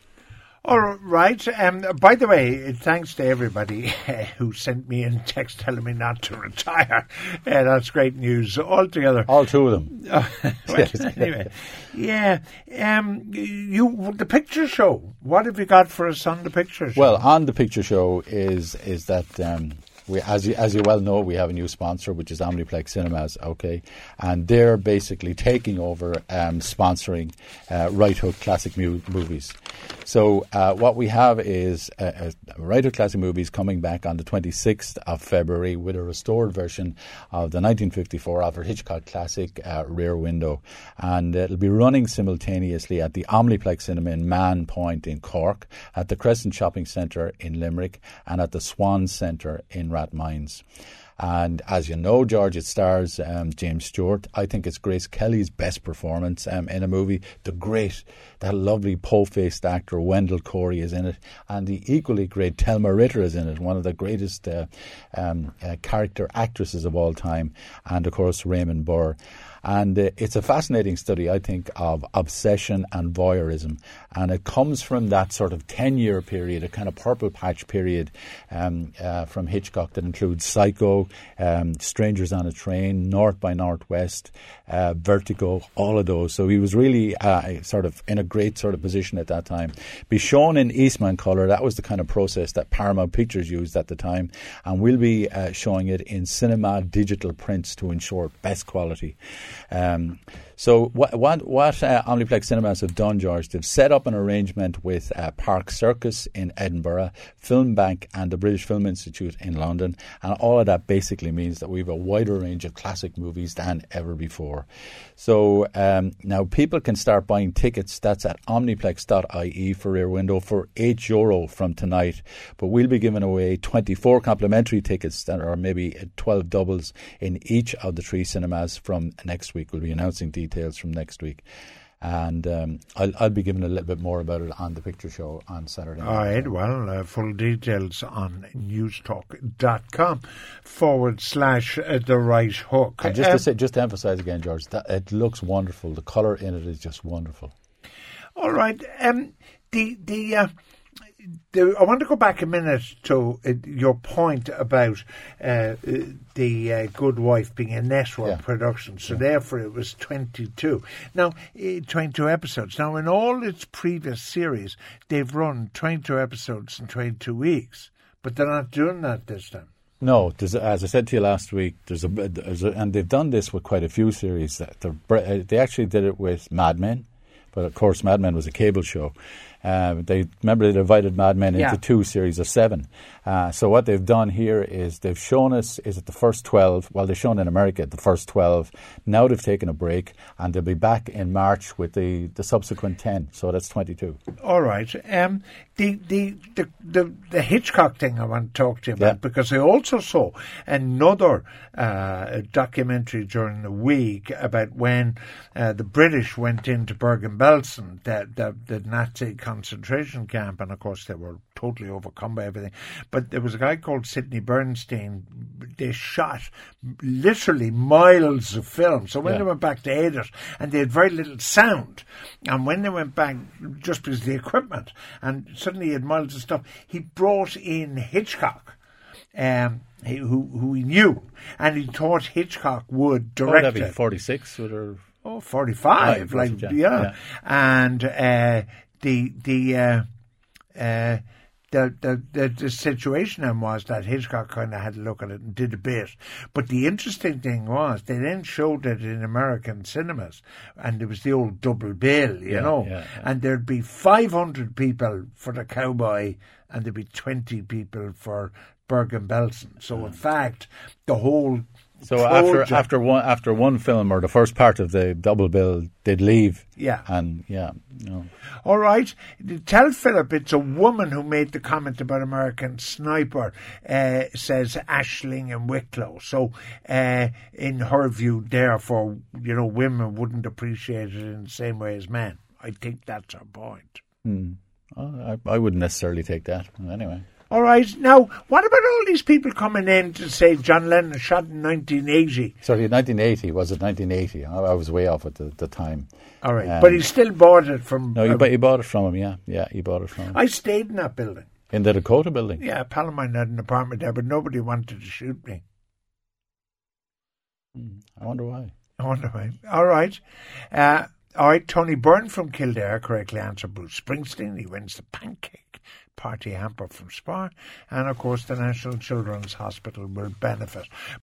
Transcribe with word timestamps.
All 0.68 0.98
right. 1.02 1.48
Um, 1.48 1.86
by 2.02 2.16
the 2.16 2.28
way, 2.28 2.74
thanks 2.74 3.14
to 3.16 3.26
everybody 3.26 3.94
uh, 4.06 4.12
who 4.38 4.52
sent 4.52 4.90
me 4.90 5.04
in 5.04 5.22
text 5.22 5.62
telling 5.62 5.86
me 5.86 5.94
not 5.94 6.22
to 6.24 6.36
retire. 6.36 7.08
Uh, 7.46 7.64
that's 7.64 7.90
great 7.90 8.18
news 8.18 8.60
altogether. 8.60 9.24
All 9.30 9.46
two 9.46 9.70
of 9.70 9.72
them. 9.72 10.02
well, 10.68 10.88
anyway, 11.16 11.50
yeah. 11.94 12.40
Um, 12.78 13.32
you 13.32 14.12
the 14.14 14.26
picture 14.26 14.68
show. 14.68 15.14
What 15.22 15.46
have 15.46 15.58
you 15.58 15.66
got 15.66 15.88
for 15.88 16.06
us 16.06 16.28
on 16.28 16.44
the 16.44 16.50
picture 16.50 16.92
show? 16.92 17.00
Well, 17.00 17.16
on 17.16 17.46
the 17.46 17.54
picture 17.54 17.84
show 17.84 18.22
is 18.28 18.76
is 18.76 19.06
that. 19.06 19.40
Um, 19.40 19.72
we, 20.08 20.22
as 20.22 20.48
you 20.48 20.54
as 20.56 20.74
you 20.74 20.82
well 20.84 21.00
know, 21.00 21.20
we 21.20 21.36
have 21.36 21.50
a 21.50 21.54
new 21.54 21.68
sponsor, 21.68 22.14
which 22.14 22.32
is 22.32 22.40
Omniplex 22.40 22.90
Cinemas. 22.90 23.38
Okay, 23.44 23.82
and 24.20 24.48
they're 24.48 24.78
basically 24.78 25.34
taking 25.34 25.80
over 25.80 26.14
um, 26.30 26.60
sponsoring 26.60 27.34
uh, 27.70 27.90
Right 27.92 28.18
Hook 28.18 28.40
classic 28.40 28.78
mu- 28.78 29.02
movies. 29.10 29.54
So 30.06 30.46
uh, 30.54 30.74
what 30.74 30.96
we 30.96 31.10
have 31.10 31.40
is 31.40 31.90
uh, 32.00 32.32
Right 32.58 32.84
Hook 32.84 32.94
classic 32.94 33.20
movies 33.20 33.50
coming 33.50 33.82
back 33.82 34.06
on 34.06 34.16
the 34.16 34.24
26th 34.24 34.98
of 35.00 35.22
February 35.22 35.76
with 35.76 35.98
a 35.98 36.04
restored 36.04 36.54
version 36.54 36.96
of 37.32 37.52
the 37.52 37.60
1954 37.60 38.42
Alfred 38.42 38.68
Hitchcock 38.68 39.06
classic 39.06 39.60
uh, 39.66 39.84
Rear 39.88 40.16
Window, 40.16 40.62
and 40.98 41.36
it'll 41.36 41.58
be 41.58 41.70
running 41.70 42.08
simultaneously 42.08 43.02
at 43.02 43.14
the 43.14 43.26
Omniplex 43.28 43.82
Cinema 43.82 44.12
in 44.12 44.30
Mahon 44.30 44.66
Point 44.66 45.08
in 45.08 45.20
Cork, 45.20 45.68
at 45.96 46.08
the 46.08 46.16
Crescent 46.16 46.54
Shopping 46.54 46.86
Centre 46.86 47.34
in 47.40 47.60
Limerick, 47.60 48.00
and 48.26 48.40
at 48.40 48.54
the 48.54 48.62
Swan 48.62 49.08
Centre 49.08 49.62
in 49.72 49.90
Rathmines. 49.98 50.64
And 51.20 51.64
as 51.68 51.90
you 51.90 51.96
know, 51.96 52.26
George, 52.26 52.56
it 52.56 52.66
stars 52.66 53.20
um, 53.20 53.52
James 53.52 53.86
Stewart. 53.86 54.28
I 54.36 54.46
think 54.46 54.68
it's 54.68 54.78
Grace 54.78 55.08
Kelly's 55.08 55.50
best 55.50 55.84
performance 55.84 56.46
um, 56.46 56.70
in 56.70 56.84
a 56.84 56.88
movie. 56.88 57.22
The 57.44 57.54
great, 57.54 58.04
that 58.40 58.54
lovely 58.54 58.96
po-faced 58.96 59.66
actor 59.66 60.00
Wendell 60.00 60.40
Corey 60.40 60.80
is 60.80 60.94
in 60.94 61.08
it, 61.08 61.16
and 61.50 61.66
the 61.66 61.82
equally 61.92 62.28
great 62.28 62.60
Thelma 62.60 62.94
Ritter 62.94 63.24
is 63.24 63.34
in 63.34 63.48
it, 63.48 63.58
one 63.58 63.78
of 63.78 63.84
the 63.84 63.94
greatest 63.94 64.48
uh, 64.48 64.68
um, 65.16 65.56
uh, 65.64 65.78
character 65.82 66.30
actresses 66.36 66.86
of 66.86 66.96
all 66.96 67.16
time, 67.16 67.52
and 67.88 68.06
of 68.06 68.14
course 68.14 68.46
Raymond 68.46 68.86
Burr. 68.86 69.16
And 69.68 70.00
uh, 70.00 70.12
it's 70.16 70.38
a 70.38 70.42
fascinating 70.42 70.96
study, 70.96 71.30
I 71.30 71.40
think, 71.40 71.70
of 71.76 72.06
obsession 72.14 72.86
and 72.94 73.14
voyeurism. 73.14 73.80
And 74.16 74.32
it 74.32 74.46
comes 74.46 74.82
from 74.82 75.10
that 75.10 75.34
sort 75.34 75.52
of 75.52 75.68
10 75.68 75.98
year 75.98 76.22
period, 76.22 76.64
a 76.64 76.70
kind 76.70 76.88
of 76.88 76.96
purple 76.96 77.30
patch 77.30 77.68
period 77.68 78.10
um, 78.50 78.94
uh, 79.00 79.26
from 79.26 79.46
Hitchcock 79.46 79.92
that 79.94 80.06
includes 80.06 80.46
Psycho, 80.46 81.10
um, 81.38 81.78
Strangers 81.82 82.32
on 82.32 82.48
a 82.48 82.54
Train, 82.54 83.10
North 83.10 83.42
by 83.42 83.54
Northwest, 83.54 84.32
uh, 84.70 84.94
Vertigo, 84.94 85.62
all 85.76 86.00
of 86.00 86.06
those. 86.06 86.34
So 86.34 86.48
he 86.48 86.60
was 86.60 86.74
really 86.74 87.18
uh, 87.18 87.62
sort 87.62 87.86
of 87.86 88.02
in 88.08 88.18
a 88.18 88.24
great 88.24 88.58
sort 88.58 88.74
of 88.74 88.82
position 88.82 89.18
at 89.18 89.28
that 89.28 89.44
time. 89.44 89.74
Be 90.08 90.18
shown 90.18 90.56
in 90.56 90.72
Eastman 90.72 91.18
colour, 91.18 91.46
that 91.48 91.62
was 91.62 91.76
the 91.76 91.82
kind 91.82 92.00
of 92.00 92.08
process 92.08 92.54
that 92.54 92.70
Paramount 92.70 93.12
Pictures 93.12 93.52
used 93.52 93.76
at 93.76 93.88
the 93.88 93.98
time. 93.98 94.32
And 94.64 94.80
we'll 94.80 94.96
be 94.96 95.30
uh, 95.30 95.52
showing 95.52 95.90
it 95.90 96.00
in 96.02 96.26
cinema 96.26 96.82
digital 96.84 97.34
prints 97.34 97.76
to 97.76 97.92
ensure 97.92 98.32
best 98.42 98.66
quality. 98.66 99.18
Um, 99.72 100.20
so 100.60 100.86
what 100.88 101.14
what, 101.14 101.48
what 101.48 101.84
uh, 101.84 102.02
Omniplex 102.08 102.46
Cinemas 102.46 102.82
have 102.82 102.96
done, 102.96 103.20
George, 103.20 103.50
they've 103.50 103.64
set 103.64 103.92
up 103.92 104.08
an 104.08 104.16
arrangement 104.16 104.84
with 104.84 105.12
uh, 105.16 105.30
Park 105.38 105.70
Circus 105.70 106.28
in 106.34 106.52
Edinburgh, 106.58 107.12
Film 107.36 107.76
Bank, 107.76 108.10
and 108.16 108.32
the 108.32 108.38
British 108.38 108.66
Film 108.66 108.88
Institute 108.88 109.38
in 109.40 109.54
London, 109.54 109.96
and 110.24 110.34
all 110.40 110.60
of 110.60 110.66
that 110.66 110.88
basically 110.88 111.32
means 111.32 111.60
that 111.60 111.70
we 111.70 111.78
have 111.78 111.90
a 111.90 111.96
wider 111.96 112.40
range 112.40 112.66
of 112.66 112.74
classic 112.74 113.20
movies 113.20 113.54
than 113.54 113.84
ever 113.92 114.16
before. 114.16 114.66
So 115.16 115.68
um, 115.76 116.14
now 116.24 116.46
people 116.46 116.80
can 116.80 116.96
start 116.96 117.28
buying 117.28 117.52
tickets. 117.52 118.00
That's 118.00 118.26
at 118.26 118.44
omniplex.ie 118.48 119.74
for 119.74 119.92
Rear 119.92 120.10
Window 120.10 120.40
for 120.40 120.70
eight 120.76 121.08
euro 121.08 121.46
from 121.46 121.76
tonight. 121.76 122.24
But 122.58 122.68
we'll 122.68 122.88
be 122.88 122.98
giving 122.98 123.22
away 123.22 123.58
24 123.58 124.22
complimentary 124.22 124.82
tickets 124.82 125.24
that 125.26 125.40
are 125.40 125.56
maybe 125.56 125.96
12 126.18 126.50
doubles 126.50 126.94
in 127.20 127.38
each 127.44 127.76
of 127.76 127.96
the 127.96 128.02
three 128.02 128.24
cinemas 128.24 128.76
from 128.76 129.12
next 129.24 129.54
week. 129.54 129.72
We'll 129.72 129.84
be 129.84 129.92
announcing 129.92 130.32
details 130.32 130.47
details 130.48 130.78
from 130.78 130.92
next 130.92 131.22
week. 131.22 131.44
And 132.00 132.46
um, 132.46 132.80
I'll, 132.96 133.12
I'll, 133.20 133.30
be 133.32 133.42
giving 133.42 133.64
a 133.64 133.68
little 133.68 133.84
bit 133.84 134.00
more 134.00 134.20
about 134.20 134.42
it 134.42 134.52
on 134.60 134.76
the 134.76 134.84
picture 134.84 135.10
show 135.10 135.42
on 135.48 135.66
Saturday. 135.66 136.02
All 136.02 136.14
right, 136.14 136.48
well, 136.48 136.88
uh, 136.88 137.04
full 137.04 137.34
details 137.34 138.04
on 138.04 138.46
newstalk.com 138.56 140.22
forward 140.62 141.22
slash 141.22 141.80
uh, 141.80 141.98
the 142.06 142.20
right 142.20 142.56
hook. 142.56 143.02
And 143.04 143.16
just, 143.16 143.30
um, 143.30 143.38
to 143.38 143.40
say, 143.40 143.54
just 143.56 143.74
to 143.74 143.82
emphasize 143.82 144.20
again, 144.20 144.44
George, 144.44 144.66
that 144.66 144.86
it 144.88 145.12
looks 145.12 145.42
wonderful. 145.42 145.96
The 145.96 146.04
colour 146.04 146.36
in 146.36 146.54
it 146.54 146.68
is 146.68 146.78
just 146.78 147.04
wonderful. 147.04 147.52
All 148.36 148.52
right. 148.52 148.80
Um, 149.00 149.34
the, 149.72 149.98
the, 150.00 150.36
uh, 150.36 150.48
the, 150.48 150.54
I 151.56 151.84
want 151.84 152.00
to 152.02 152.06
go 152.06 152.16
back 152.16 152.42
a 152.42 152.46
minute 152.46 152.84
to 153.04 153.40
uh, 153.46 153.54
your 153.66 153.96
point 153.96 154.50
about 154.50 155.04
uh, 155.42 155.76
the 156.36 156.74
uh, 156.74 156.88
Good 156.94 157.20
Wife 157.20 157.56
being 157.56 157.74
a 157.74 157.82
network 157.82 158.40
yeah. 158.40 158.46
production, 158.46 159.00
so 159.00 159.14
yeah. 159.14 159.20
therefore 159.20 159.60
it 159.60 159.74
was 159.74 159.94
22. 159.96 160.84
Now, 161.16 161.28
uh, 161.28 161.80
22 161.88 162.30
episodes. 162.30 162.78
Now, 162.78 162.96
in 162.96 163.08
all 163.08 163.44
its 163.44 163.66
previous 163.66 164.22
series, 164.22 164.78
they've 165.08 165.34
run 165.34 165.72
22 165.74 166.20
episodes 166.20 166.80
in 166.80 166.88
22 166.88 167.34
weeks, 167.34 167.92
but 168.22 168.36
they're 168.36 168.46
not 168.46 168.72
doing 168.72 169.02
that 169.02 169.28
this 169.28 169.50
time. 169.50 169.70
No, 170.00 170.32
as 170.40 170.56
I 170.56 170.88
said 170.88 171.08
to 171.08 171.16
you 171.16 171.22
last 171.22 171.52
week, 171.52 171.76
there's 171.88 172.04
a, 172.04 172.08
there's 172.08 172.64
a, 172.64 172.70
and 172.70 172.94
they've 172.94 173.08
done 173.08 173.32
this 173.32 173.52
with 173.52 173.64
quite 173.64 173.84
a 173.84 173.90
few 173.90 174.12
series. 174.12 174.60
That 174.60 174.86
uh, 174.86 175.44
they 175.48 175.58
actually 175.58 175.88
did 175.88 176.04
it 176.04 176.20
with 176.20 176.52
Mad 176.52 176.80
Men, 176.80 177.08
but 177.58 177.66
of 177.66 177.74
course, 177.74 178.04
Mad 178.04 178.22
Men 178.22 178.36
was 178.36 178.46
a 178.46 178.52
cable 178.52 178.84
show, 178.84 179.14
uh, 179.64 179.96
they 180.06 180.28
remember 180.44 180.68
they 180.68 180.74
divided 180.74 181.18
Mad 181.18 181.38
Men 181.38 181.56
into 181.56 181.78
two 181.78 182.04
series 182.04 182.40
of 182.40 182.48
seven. 182.48 182.88
Uh, 183.26 183.52
so 183.52 183.68
what 183.68 183.86
they've 183.86 184.06
done 184.06 184.30
here 184.30 184.62
is 184.62 185.00
they've 185.00 185.18
shown 185.18 185.54
us 185.54 185.80
is 185.80 185.98
it 185.98 186.06
the 186.06 186.12
first 186.12 186.46
twelve. 186.46 186.88
Well, 186.94 187.06
they've 187.06 187.18
shown 187.18 187.40
in 187.40 187.48
America 187.48 187.86
the 187.86 187.98
first 187.98 188.28
twelve. 188.30 188.72
Now 189.06 189.28
they've 189.28 189.42
taken 189.42 189.68
a 189.68 189.74
break 189.74 190.14
and 190.38 190.54
they'll 190.54 190.62
be 190.62 190.74
back 190.74 191.10
in 191.10 191.34
March 191.34 191.78
with 191.78 191.94
the, 191.94 192.28
the 192.28 192.44
subsequent 192.44 193.00
ten. 193.00 193.30
So 193.32 193.52
that's 193.52 193.68
twenty 193.68 193.96
two. 193.96 194.18
All 194.44 194.62
right. 194.62 194.94
Um, 195.12 195.44
the, 195.78 196.00
the 196.08 196.36
the 196.56 196.70
the 196.84 197.14
the 197.30 197.42
Hitchcock 197.42 197.98
thing 197.98 198.20
I 198.20 198.26
want 198.26 198.54
to 198.54 198.64
talk 198.64 198.82
to 198.82 198.92
you 198.92 198.96
about 198.96 199.06
yeah. 199.06 199.14
because 199.14 199.54
I 199.54 199.60
also 199.60 200.00
saw 200.00 200.32
another 200.66 201.44
uh, 201.78 202.42
documentary 202.52 203.26
during 203.26 203.62
the 203.62 203.72
week 203.72 204.32
about 204.36 204.74
when 204.74 205.18
uh, 205.56 205.74
the 205.74 205.84
British 205.84 206.36
went 206.36 206.68
into 206.68 206.96
Bergen-Belsen, 206.96 208.04
the, 208.04 208.28
the 208.36 208.56
the 208.66 208.80
Nazi 208.90 209.36
concentration 209.36 210.26
camp, 210.26 210.62
and 210.62 210.72
of 210.72 210.80
course 210.80 211.06
they 211.06 211.14
were 211.14 211.38
totally 211.56 211.90
overcome 211.90 212.36
by 212.36 212.46
everything. 212.46 212.72
But 213.12 213.30
there 213.30 213.42
was 213.42 213.54
a 213.54 213.60
guy 213.60 213.76
called 213.76 214.08
Sidney 214.08 214.40
Bernstein. 214.40 215.26
They 215.78 215.92
shot 215.92 216.42
literally 217.04 217.70
miles 217.72 218.56
of 218.56 218.68
film. 218.68 219.08
So 219.08 219.20
when 219.20 219.34
yeah. 219.34 219.40
they 219.40 219.46
went 219.46 219.60
back 219.60 219.84
to 219.84 219.92
edit, 219.92 220.28
and 220.60 220.72
they 220.72 220.80
had 220.80 220.92
very 220.92 221.12
little 221.12 221.40
sound, 221.40 222.04
and 222.48 222.66
when 222.66 222.82
they 222.82 222.90
went 222.90 223.14
back, 223.14 223.36
just 223.80 224.04
because 224.04 224.22
of 224.22 224.26
the 224.26 224.36
equipment, 224.36 224.92
and 225.22 225.48
suddenly 225.68 225.88
he 225.88 225.94
had 225.94 226.06
miles 226.06 226.34
of 226.34 226.42
stuff, 226.42 226.62
he 226.88 227.00
brought 227.00 227.58
in 227.58 227.98
Hitchcock. 227.98 228.78
Um, 229.38 229.82
who 230.06 230.48
who 230.48 230.74
he 230.74 230.84
knew, 230.84 231.22
and 231.60 231.76
he 231.76 231.86
thought 231.86 232.28
Hitchcock 232.28 232.86
would 232.90 233.36
direct 233.36 233.78
oh, 233.78 233.82
it. 233.82 233.94
Forty 233.94 234.18
six 234.18 234.60
or 234.60 234.98
oh, 235.26 235.40
45, 235.42 236.34
like 236.34 236.62
yeah. 236.62 236.72
yeah. 236.72 237.16
and 237.44 238.04
uh, 238.04 238.62
the 239.02 239.34
the 239.44 239.76
uh, 239.76 240.02
uh, 240.80 241.18
the, 241.78 241.94
the, 242.02 242.22
the, 242.34 242.50
the 242.50 242.70
situation 242.72 243.44
then 243.44 243.60
was 243.60 243.84
that 243.84 244.06
Hitchcock 244.06 244.50
kind 244.50 244.74
of 244.74 244.82
had 244.82 244.96
to 244.96 245.00
look 245.00 245.22
at 245.22 245.30
it 245.30 245.42
and 245.42 245.54
did 245.54 245.74
a 245.74 245.78
bit. 245.78 246.10
But 246.54 246.70
the 246.70 246.88
interesting 246.88 247.40
thing 247.40 247.66
was 247.68 248.02
they 248.04 248.18
then 248.18 248.42
showed 248.44 248.86
it 248.88 249.02
in 249.04 249.24
American 249.24 249.86
cinemas, 249.86 250.42
and 250.76 251.02
it 251.02 251.06
was 251.06 251.22
the 251.22 251.34
old 251.34 251.62
double 251.62 251.94
bill, 251.94 252.42
you 252.42 252.54
yeah, 252.54 252.62
know, 252.62 252.86
yeah, 252.86 253.06
yeah. 253.16 253.22
and 253.24 253.42
there'd 253.42 253.66
be 253.66 253.82
500 253.82 254.76
people 254.76 255.26
for 255.36 255.54
the 255.54 255.66
cowboy, 255.66 256.36
and 256.70 256.84
there'd 256.84 256.96
be 256.96 257.04
20 257.04 257.62
people 257.64 258.12
for 258.16 258.52
Bergen 258.88 259.28
Belsen. 259.28 259.82
So 259.82 260.06
in 260.06 260.14
mm. 260.14 260.16
fact, 260.16 260.68
the 261.06 261.16
whole 261.16 261.62
So 262.02 262.26
after 262.26 262.52
project. 262.52 262.72
after 262.72 263.00
one 263.00 263.26
after 263.26 263.54
one 263.54 263.80
film 263.80 264.12
or 264.12 264.22
the 264.22 264.28
first 264.28 264.56
part 264.56 264.80
of 264.80 264.92
the 264.92 265.16
double 265.16 265.50
bill, 265.50 265.84
they'd 266.04 266.22
leave. 266.22 266.66
Yeah. 266.76 267.02
and 267.08 267.44
yeah, 267.48 267.72
no. 268.02 268.26
All 268.64 268.78
right. 268.78 269.14
Tell 269.66 269.92
Philip 269.92 270.32
it's 270.34 270.54
a 270.54 270.60
woman 270.60 271.12
who 271.12 271.24
made 271.24 271.52
the 271.52 271.60
comment 271.60 272.00
about 272.00 272.22
American 272.22 272.80
Sniper, 272.80 273.52
uh, 273.88 274.24
says 274.36 274.78
Ashling 274.88 275.54
and 275.54 275.70
Wicklow. 275.70 276.20
So, 276.22 276.52
uh, 276.88 277.30
in 277.54 277.80
her 277.80 278.08
view, 278.10 278.46
therefore, 278.48 279.18
you 279.42 279.56
know, 279.56 279.66
women 279.66 280.16
wouldn't 280.16 280.46
appreciate 280.46 281.10
it 281.10 281.16
in 281.16 281.46
the 281.46 281.50
same 281.50 281.80
way 281.80 281.96
as 281.96 282.10
men. 282.10 282.38
I 282.62 282.72
think 282.72 283.06
that's 283.06 283.34
her 283.34 283.46
point. 283.52 284.02
Oh, 284.96 285.38
I, 285.46 285.54
I 285.54 285.58
wouldn't 285.58 285.80
necessarily 285.80 286.24
take 286.24 286.46
that 286.46 286.68
anyway. 286.80 287.24
All 287.50 287.62
right. 287.62 287.88
Now, 287.98 288.24
what 288.50 288.66
about 288.66 288.80
all 288.84 289.06
these 289.06 289.22
people 289.22 289.52
coming 289.52 289.88
in 289.88 290.14
to 290.14 290.30
say 290.30 290.56
John 290.58 290.90
Lennon 290.90 291.18
shot 291.18 291.46
in 291.46 291.64
1980? 291.64 292.56
Sorry, 292.62 292.82
1980 292.88 293.52
was 293.52 293.72
it 293.72 293.82
1980? 293.82 294.46
I, 294.46 294.54
I 294.72 294.74
was 294.74 294.92
way 294.92 295.08
off 295.08 295.26
at 295.26 295.36
the, 295.36 295.46
the 295.56 295.68
time. 295.68 296.08
All 296.44 296.54
right. 296.54 296.68
Um, 296.68 296.82
but 296.82 296.92
he 296.92 297.02
still 297.02 297.32
bought 297.32 297.68
it 297.68 297.84
from. 297.84 298.14
No, 298.14 298.24
you, 298.24 298.34
uh, 298.34 298.38
bu- 298.38 298.50
you 298.52 298.58
bought 298.58 298.80
it 298.82 298.84
from 298.84 299.06
him. 299.08 299.16
Yeah, 299.16 299.36
yeah, 299.46 299.68
he 299.72 299.82
bought 299.82 300.02
it 300.02 300.10
from 300.10 300.26
him 300.26 300.34
I 300.38 300.46
stayed 300.48 300.90
in 300.90 300.98
that 300.98 301.16
building. 301.16 301.46
in 301.72 301.84
the 301.84 301.94
Dakota 301.94 302.32
building. 302.32 302.62
Yeah, 302.62 302.82
a 302.82 302.86
pal 302.86 303.08
of 303.08 303.14
mine 303.14 303.34
had 303.34 303.48
an 303.48 303.60
apartment 303.60 304.02
there, 304.02 304.14
but 304.14 304.26
nobody 304.26 304.60
wanted 304.60 305.00
to 305.00 305.06
shoot 305.06 305.46
me. 305.48 305.64
I 308.20 308.26
wonder 308.26 308.44
why. 308.44 308.72
I 309.00 309.06
wonder 309.06 309.28
why. 309.30 309.52
All 309.72 309.86
right. 309.86 310.20
Uh, 310.72 311.06
all 311.36 311.50
right, 311.50 311.68
Tony 311.68 311.94
Byrne 311.96 312.30
from 312.30 312.52
Kildare 312.52 313.00
correctly 313.00 313.40
answered 313.40 313.76
Bruce 313.76 314.00
Springsteen. 314.00 314.58
He 314.60 314.66
wins 314.66 314.96
the 314.96 315.04
pancake 315.04 315.80
party 316.18 316.52
hamper 316.52 316.90
from 316.90 317.10
Spar. 317.10 317.52
And 317.90 318.10
of 318.10 318.18
course, 318.18 318.44
the 318.44 318.58
National 318.58 318.98
Children's 318.98 319.54
Hospital 319.54 320.06
will 320.06 320.30
benefit. 320.30 320.88